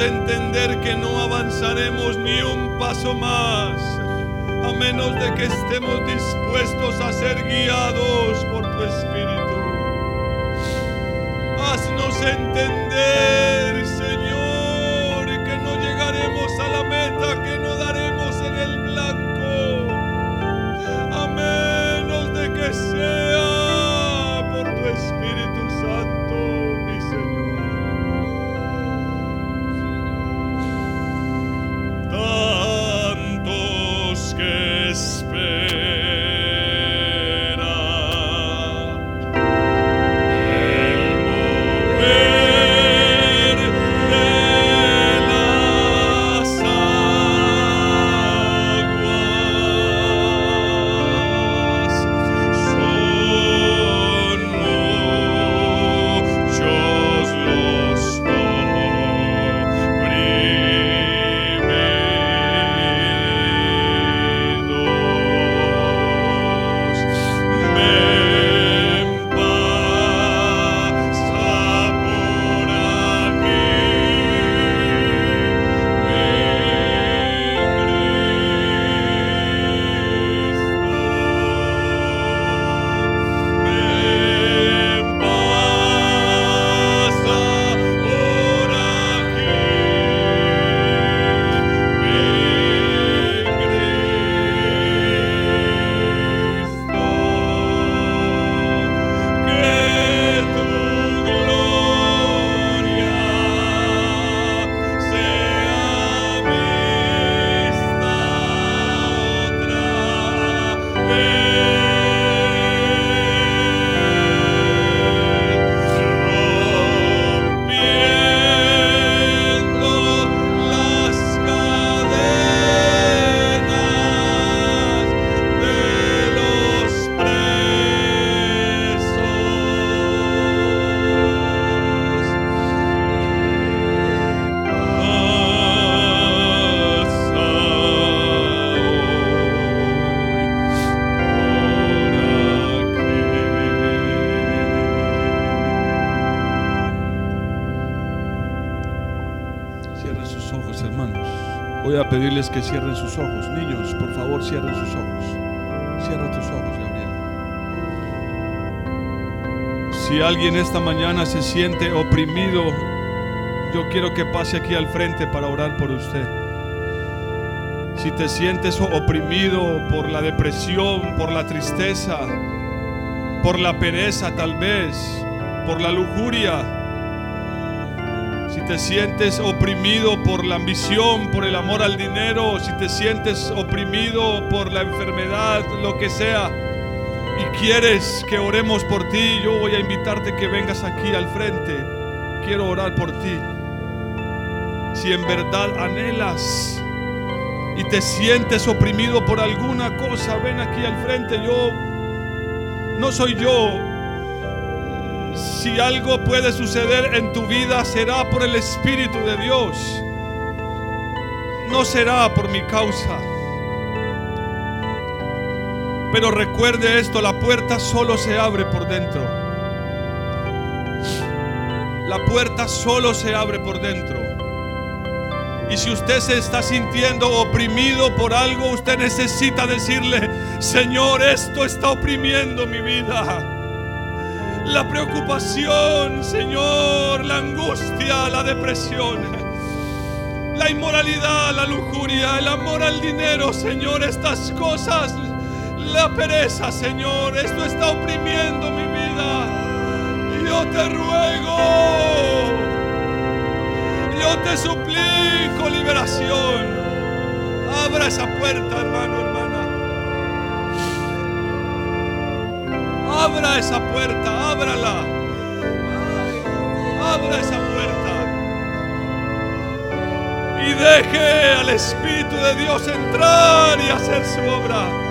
Entender 0.00 0.78
que 0.80 0.94
no 0.94 1.18
avanzaremos 1.20 2.16
ni 2.18 2.40
un 2.40 2.78
paso 2.78 3.14
más 3.14 3.80
a 4.64 4.72
menos 4.72 5.12
de 5.14 5.34
que 5.34 5.46
estemos 5.46 6.06
dispuestos 6.06 7.00
a 7.00 7.12
ser 7.12 7.42
guiados 7.42 8.44
por 8.44 8.62
tu 8.62 8.84
Espíritu. 8.84 9.58
Haznos 11.58 12.22
entender, 12.22 12.77
pedirles 152.10 152.50
que 152.50 152.62
cierren 152.62 152.96
sus 152.96 153.18
ojos. 153.18 153.48
Niños, 153.50 153.94
por 153.94 154.12
favor, 154.14 154.42
cierren 154.42 154.74
sus 154.74 154.94
ojos. 154.94 155.24
Cierra 156.06 156.30
tus 156.30 156.46
ojos, 156.46 156.78
Gabriel. 156.78 157.08
Si 159.92 160.20
alguien 160.20 160.56
esta 160.56 160.80
mañana 160.80 161.26
se 161.26 161.42
siente 161.42 161.92
oprimido, 161.92 162.64
yo 163.74 163.88
quiero 163.90 164.14
que 164.14 164.24
pase 164.24 164.56
aquí 164.56 164.74
al 164.74 164.88
frente 164.88 165.26
para 165.26 165.48
orar 165.48 165.76
por 165.76 165.90
usted. 165.90 166.26
Si 167.96 168.10
te 168.12 168.28
sientes 168.28 168.80
oprimido 168.80 169.86
por 169.90 170.08
la 170.08 170.22
depresión, 170.22 171.16
por 171.16 171.32
la 171.32 171.46
tristeza, 171.46 172.18
por 173.42 173.58
la 173.58 173.78
pereza 173.78 174.34
tal 174.36 174.54
vez, 174.54 174.96
por 175.66 175.80
la 175.80 175.90
lujuria, 175.90 176.77
te 178.68 178.78
sientes 178.78 179.40
oprimido 179.40 180.22
por 180.24 180.44
la 180.44 180.56
ambición, 180.56 181.30
por 181.30 181.46
el 181.46 181.56
amor 181.56 181.82
al 181.82 181.96
dinero, 181.96 182.60
si 182.60 182.70
te 182.74 182.90
sientes 182.90 183.50
oprimido 183.56 184.46
por 184.50 184.70
la 184.70 184.82
enfermedad, 184.82 185.64
lo 185.82 185.96
que 185.96 186.10
sea, 186.10 186.50
y 187.40 187.58
quieres 187.58 188.26
que 188.28 188.38
oremos 188.38 188.84
por 188.84 189.08
ti, 189.08 189.40
yo 189.42 189.58
voy 189.58 189.74
a 189.74 189.80
invitarte 189.80 190.36
que 190.36 190.48
vengas 190.48 190.84
aquí 190.84 191.14
al 191.14 191.26
frente. 191.30 191.82
Quiero 192.44 192.68
orar 192.68 192.94
por 192.94 193.10
ti. 193.22 193.40
Si 194.92 195.12
en 195.12 195.26
verdad 195.26 195.70
anhelas 195.78 196.78
y 197.74 197.84
te 197.84 198.02
sientes 198.02 198.68
oprimido 198.68 199.24
por 199.24 199.40
alguna 199.40 199.96
cosa, 199.96 200.36
ven 200.36 200.60
aquí 200.60 200.84
al 200.84 201.02
frente. 201.04 201.42
Yo 201.42 201.72
no 202.98 203.12
soy 203.12 203.34
yo. 203.34 203.97
Si 205.60 205.80
algo 205.80 206.22
puede 206.22 206.52
suceder 206.52 207.16
en 207.16 207.32
tu 207.32 207.44
vida, 207.48 207.84
será 207.84 208.30
por 208.30 208.44
el 208.44 208.54
Espíritu 208.54 209.18
de 209.26 209.36
Dios. 209.38 209.76
No 211.68 211.84
será 211.84 212.32
por 212.32 212.48
mi 212.48 212.62
causa. 212.68 213.18
Pero 216.12 216.30
recuerde 216.30 217.00
esto, 217.00 217.20
la 217.20 217.40
puerta 217.40 217.80
solo 217.80 218.16
se 218.16 218.38
abre 218.38 218.66
por 218.66 218.86
dentro. 218.86 219.20
La 222.06 222.24
puerta 222.30 222.68
solo 222.68 223.12
se 223.12 223.34
abre 223.34 223.58
por 223.58 223.80
dentro. 223.80 224.20
Y 225.68 225.76
si 225.76 225.90
usted 225.90 226.20
se 226.20 226.38
está 226.38 226.62
sintiendo 226.62 227.28
oprimido 227.32 228.14
por 228.14 228.32
algo, 228.32 228.70
usted 228.70 228.96
necesita 228.96 229.66
decirle, 229.66 230.30
Señor, 230.60 231.20
esto 231.20 231.64
está 231.64 231.90
oprimiendo 231.90 232.64
mi 232.64 232.80
vida. 232.80 233.47
La 234.68 234.86
preocupación, 234.86 236.22
Señor, 236.22 237.24
la 237.24 237.38
angustia, 237.38 238.28
la 238.28 238.42
depresión, 238.42 239.18
la 240.56 240.70
inmoralidad, 240.70 241.54
la 241.54 241.64
lujuria, 241.64 242.38
el 242.38 242.46
amor 242.48 242.82
al 242.82 243.00
dinero, 243.00 243.54
Señor, 243.54 244.04
estas 244.04 244.52
cosas, 244.52 245.14
la 245.78 246.14
pereza, 246.14 246.70
Señor, 246.70 247.36
esto 247.38 247.64
está 247.64 247.88
oprimiendo 247.88 248.70
mi 248.70 248.84
vida. 248.84 249.46
Yo 250.46 250.66
te 250.66 250.88
ruego, 250.90 251.58
yo 254.20 254.38
te 254.44 254.56
suplico 254.56 255.70
liberación. 255.70 256.76
Abra 257.86 258.06
esa 258.06 258.26
puerta, 258.38 258.80
hermano, 258.80 259.27
Abra 263.28 263.58
esa 263.58 263.78
puerta, 263.92 264.50
ábrala. 264.52 265.04
Abra 267.12 267.40
esa 267.40 267.58
puerta. 267.58 268.12
Y 270.66 270.72
deje 270.72 271.52
al 271.60 271.68
Espíritu 271.68 272.36
de 272.36 272.54
Dios 272.54 272.88
entrar 272.88 273.78
y 273.80 273.90
hacer 273.90 274.24
su 274.24 274.40
obra. 274.50 275.07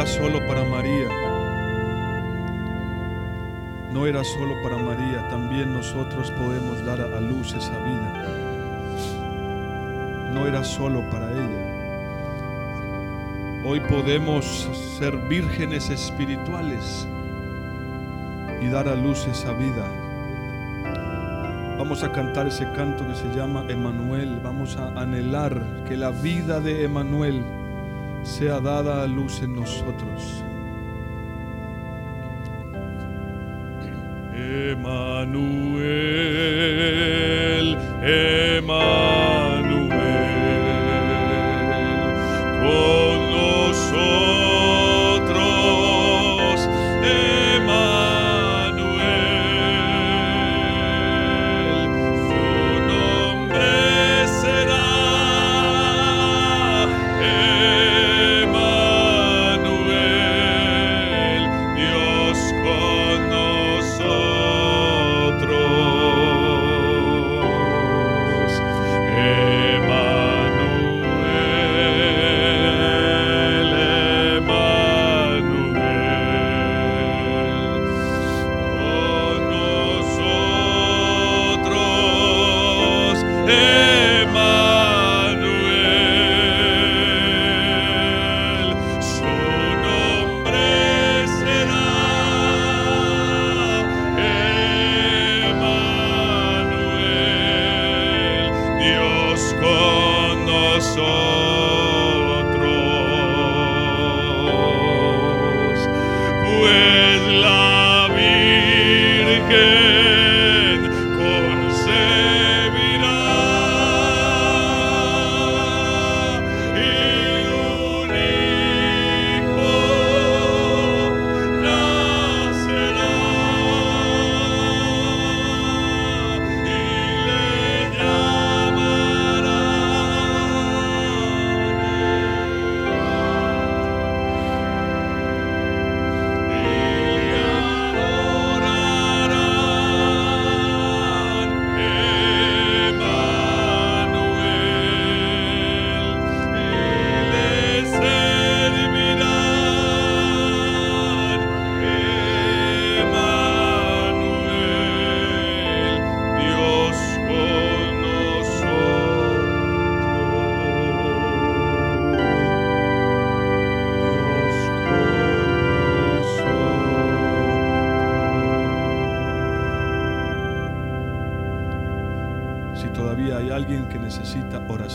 Era 0.00 0.08
solo 0.08 0.40
para 0.46 0.64
María. 0.64 1.08
No 3.92 4.06
era 4.06 4.24
solo 4.24 4.54
para 4.62 4.78
María, 4.78 5.28
también 5.28 5.74
nosotros 5.74 6.30
podemos 6.30 6.82
dar 6.86 7.02
a 7.02 7.20
luz 7.20 7.52
esa 7.52 7.78
vida. 7.80 8.24
No 10.32 10.46
era 10.46 10.64
solo 10.64 11.02
para 11.10 11.30
ella. 11.30 11.66
Hoy 13.66 13.80
podemos 13.80 14.70
ser 14.98 15.14
vírgenes 15.28 15.90
espirituales 15.90 17.06
y 18.62 18.68
dar 18.68 18.88
a 18.88 18.94
luz 18.94 19.26
esa 19.26 19.52
vida. 19.52 19.84
Vamos 21.76 22.02
a 22.02 22.10
cantar 22.10 22.46
ese 22.46 22.64
canto 22.72 23.06
que 23.06 23.16
se 23.16 23.28
llama 23.36 23.66
Emanuel. 23.68 24.40
Vamos 24.42 24.78
a 24.78 24.98
anhelar 24.98 25.62
que 25.86 25.98
la 25.98 26.08
vida 26.08 26.58
de 26.58 26.84
Emanuel 26.84 27.44
sea 28.22 28.60
dada 28.60 29.02
a 29.02 29.06
luz 29.06 29.42
en 29.42 29.54
nosotros. 29.54 30.44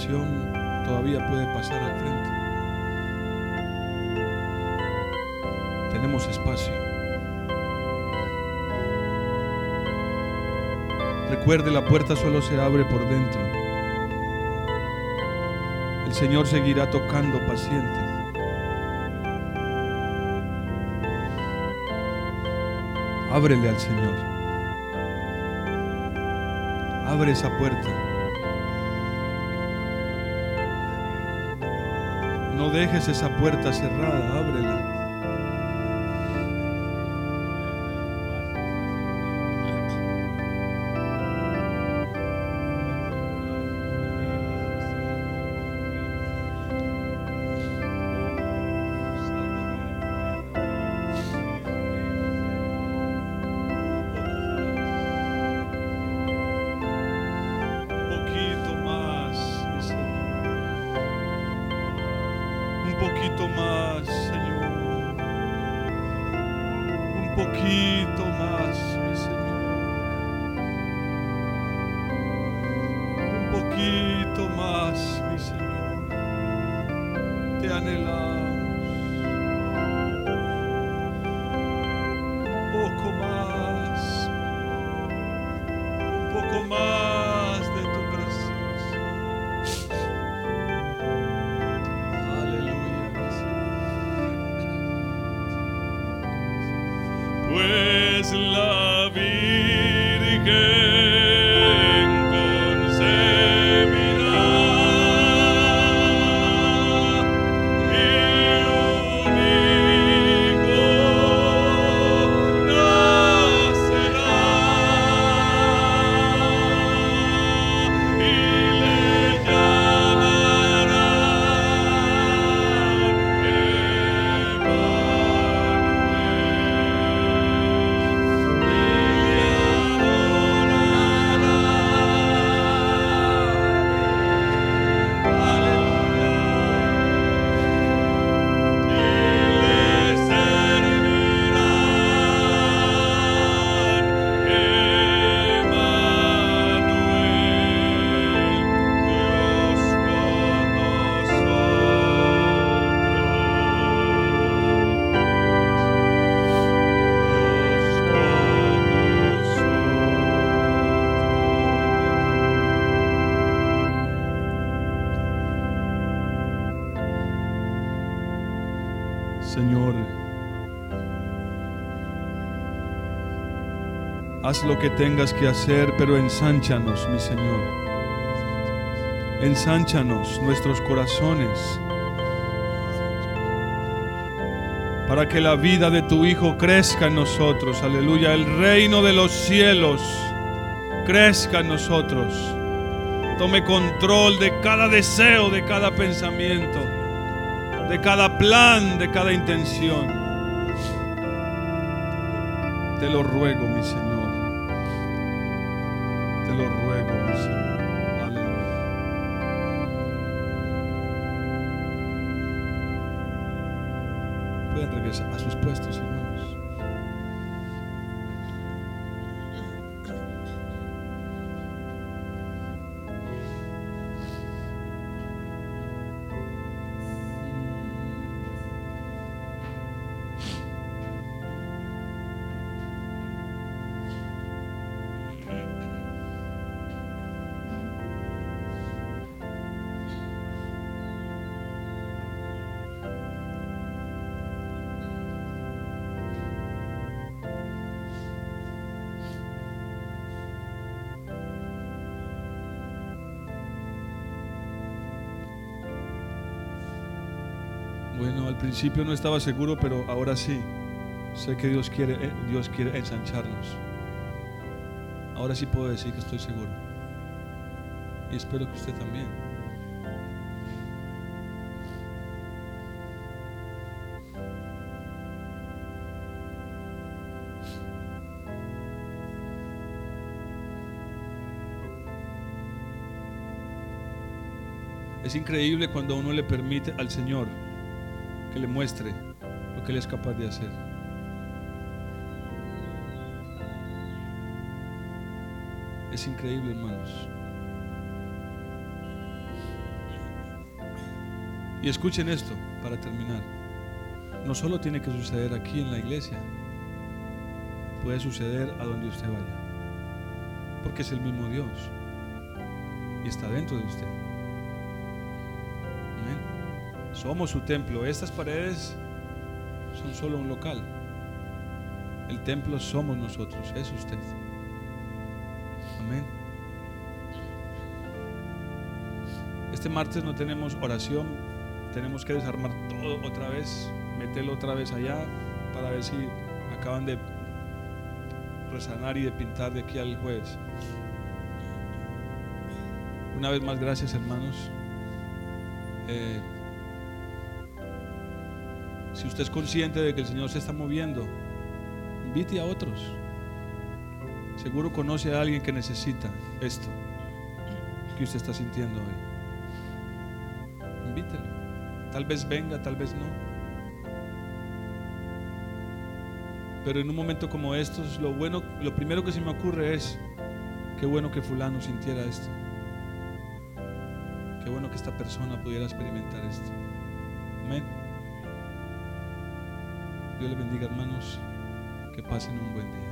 Todavía 0.07 1.27
puede 1.29 1.45
pasar 1.53 1.81
al 1.81 1.99
frente. 1.99 2.29
Tenemos 5.91 6.27
espacio. 6.27 6.73
Recuerde, 11.29 11.71
la 11.71 11.83
puerta 11.85 12.15
solo 12.15 12.41
se 12.41 12.59
abre 12.59 12.85
por 12.85 13.07
dentro. 13.09 13.41
El 16.05 16.13
Señor 16.13 16.47
seguirá 16.47 16.89
tocando 16.89 17.39
paciente. 17.47 17.99
Ábrele 23.31 23.69
al 23.69 23.79
Señor. 23.79 24.15
Abre 27.07 27.31
esa 27.31 27.49
puerta. 27.57 28.04
No 32.55 32.69
dejes 32.69 33.09
esa 33.09 33.29
puerta 33.29 33.73
cerrada, 33.73 34.39
ábrela. 34.39 34.94
Haz 174.45 174.63
lo 174.63 174.77
que 174.77 174.91
tengas 174.91 175.33
que 175.33 175.47
hacer, 175.47 175.91
pero 175.97 176.17
ensánchanos, 176.17 177.09
mi 177.09 177.19
Señor. 177.19 177.61
Ensánchanos 179.41 180.39
nuestros 180.43 180.79
corazones 180.81 181.79
para 185.07 185.27
que 185.27 185.41
la 185.41 185.55
vida 185.55 185.89
de 185.89 186.03
tu 186.03 186.25
Hijo 186.25 186.59
crezca 186.59 187.07
en 187.07 187.15
nosotros. 187.15 187.81
Aleluya. 187.81 188.35
El 188.35 188.45
reino 188.59 189.01
de 189.01 189.13
los 189.13 189.31
cielos 189.31 189.99
crezca 191.07 191.61
en 191.61 191.69
nosotros. 191.69 192.31
Tome 193.39 193.63
control 193.63 194.37
de 194.37 194.53
cada 194.61 194.87
deseo, 194.87 195.49
de 195.49 195.65
cada 195.65 195.89
pensamiento, 195.89 196.85
de 197.89 197.99
cada 197.99 198.37
plan, 198.37 198.99
de 198.99 199.09
cada 199.09 199.33
intención. 199.33 200.05
Te 202.99 203.09
lo 203.09 203.23
ruego, 203.23 203.67
mi 203.67 203.83
Señor. 203.83 204.14
Al 258.55 258.61
principio 258.61 259.03
no 259.03 259.11
estaba 259.11 259.37
seguro, 259.41 259.77
pero 259.77 260.05
ahora 260.07 260.33
sí. 260.33 260.61
Sé 261.33 261.57
que 261.57 261.67
Dios 261.67 261.89
quiere, 261.89 262.13
eh, 262.13 262.31
Dios 262.49 262.69
quiere 262.69 262.97
ensancharnos. 262.97 263.75
Ahora 265.35 265.53
sí 265.53 265.65
puedo 265.65 265.89
decir 265.89 266.13
que 266.13 266.19
estoy 266.19 266.39
seguro. 266.39 266.69
Y 268.31 268.37
espero 268.37 268.65
que 268.65 268.77
usted 268.77 268.93
también. 268.93 269.27
Es 285.25 285.35
increíble 285.35 285.89
cuando 285.89 286.15
uno 286.15 286.31
le 286.31 286.43
permite 286.43 286.93
al 286.97 287.09
Señor 287.09 287.64
que 288.55 288.61
le 288.61 288.67
muestre 288.67 289.13
lo 289.75 289.83
que 289.83 289.91
Él 289.91 289.97
es 289.97 290.07
capaz 290.07 290.31
de 290.35 290.47
hacer. 290.47 290.69
Es 296.13 296.25
increíble, 296.25 296.71
hermanos. 296.71 297.27
Y 301.83 301.89
escuchen 301.89 302.29
esto 302.29 302.53
para 302.81 302.97
terminar. 303.01 303.41
No 304.45 304.55
solo 304.55 304.79
tiene 304.79 305.01
que 305.01 305.11
suceder 305.11 305.53
aquí 305.53 305.81
en 305.81 305.91
la 305.91 305.97
iglesia, 305.97 306.39
puede 308.03 308.21
suceder 308.21 308.73
a 308.79 308.85
donde 308.85 309.09
usted 309.09 309.27
vaya. 309.27 310.81
Porque 310.81 311.01
es 311.01 311.11
el 311.11 311.19
mismo 311.19 311.49
Dios. 311.49 311.67
Y 313.25 313.27
está 313.27 313.49
dentro 313.49 313.77
de 313.77 313.83
usted. 313.83 314.24
Somos 317.25 317.49
su 317.49 317.61
templo. 317.61 318.05
Estas 318.05 318.31
paredes 318.31 318.95
son 319.99 320.13
solo 320.13 320.37
un 320.37 320.47
local. 320.47 320.79
El 322.29 322.39
templo 322.43 322.79
somos 322.79 323.17
nosotros, 323.17 323.73
es 323.75 323.91
usted. 323.91 324.19
Amén. 325.99 326.23
Este 329.73 329.89
martes 329.89 330.23
no 330.23 330.35
tenemos 330.35 330.77
oración, 330.79 331.25
tenemos 331.95 332.23
que 332.23 332.33
desarmar 332.33 332.69
todo 332.89 333.19
otra 333.27 333.49
vez, 333.49 333.91
meterlo 334.19 334.53
otra 334.53 334.75
vez 334.75 334.91
allá 334.93 335.17
para 335.73 335.89
ver 335.89 336.03
si 336.03 336.15
acaban 336.79 337.07
de 337.07 337.17
resanar 338.71 339.17
y 339.17 339.23
de 339.23 339.31
pintar 339.31 339.73
de 339.73 339.79
aquí 339.79 339.97
al 339.97 340.15
jueves. 340.17 340.59
Una 343.35 343.49
vez 343.49 343.63
más, 343.63 343.79
gracias 343.79 344.13
hermanos. 344.13 344.69
Eh, 346.07 346.39
si 349.15 349.27
usted 349.27 349.43
es 349.43 349.49
consciente 349.49 350.01
de 350.01 350.13
que 350.13 350.21
el 350.21 350.27
Señor 350.27 350.49
se 350.49 350.59
está 350.59 350.73
moviendo, 350.73 351.25
invite 352.27 352.59
a 352.59 352.65
otros. 352.65 353.13
Seguro 354.57 354.91
conoce 354.91 355.33
a 355.33 355.41
alguien 355.41 355.61
que 355.61 355.71
necesita 355.71 356.29
esto 356.61 356.87
que 358.17 358.23
usted 358.23 358.37
está 358.37 358.53
sintiendo 358.53 358.99
hoy. 358.99 361.07
Invítelo. 361.09 361.43
Tal 362.11 362.25
vez 362.25 362.47
venga, 362.47 362.81
tal 362.81 362.95
vez 362.95 363.13
no. 363.13 363.25
Pero 366.85 366.99
en 366.99 367.09
un 367.09 367.15
momento 367.15 367.49
como 367.49 367.73
estos, 367.73 368.19
lo 368.19 368.33
bueno, 368.33 368.61
lo 368.81 368.95
primero 368.95 369.23
que 369.23 369.31
se 369.31 369.41
me 369.41 369.51
ocurre 369.51 369.95
es 369.95 370.19
qué 370.99 371.05
bueno 371.05 371.31
que 371.31 371.41
fulano 371.41 371.81
sintiera 371.81 372.21
esto. 372.21 372.47
Qué 374.63 374.69
bueno 374.69 374.89
que 374.89 374.95
esta 374.95 375.15
persona 375.17 375.61
pudiera 375.61 375.85
experimentar 375.85 376.43
esto. 376.45 376.71
Amén. 377.65 378.04
Dios 380.39 380.49
les 380.49 380.59
bendiga, 380.59 380.85
hermanos. 380.87 381.39
Que 382.13 382.21
pasen 382.21 382.59
un 382.59 382.73
buen 382.73 382.91
día. 382.93 383.04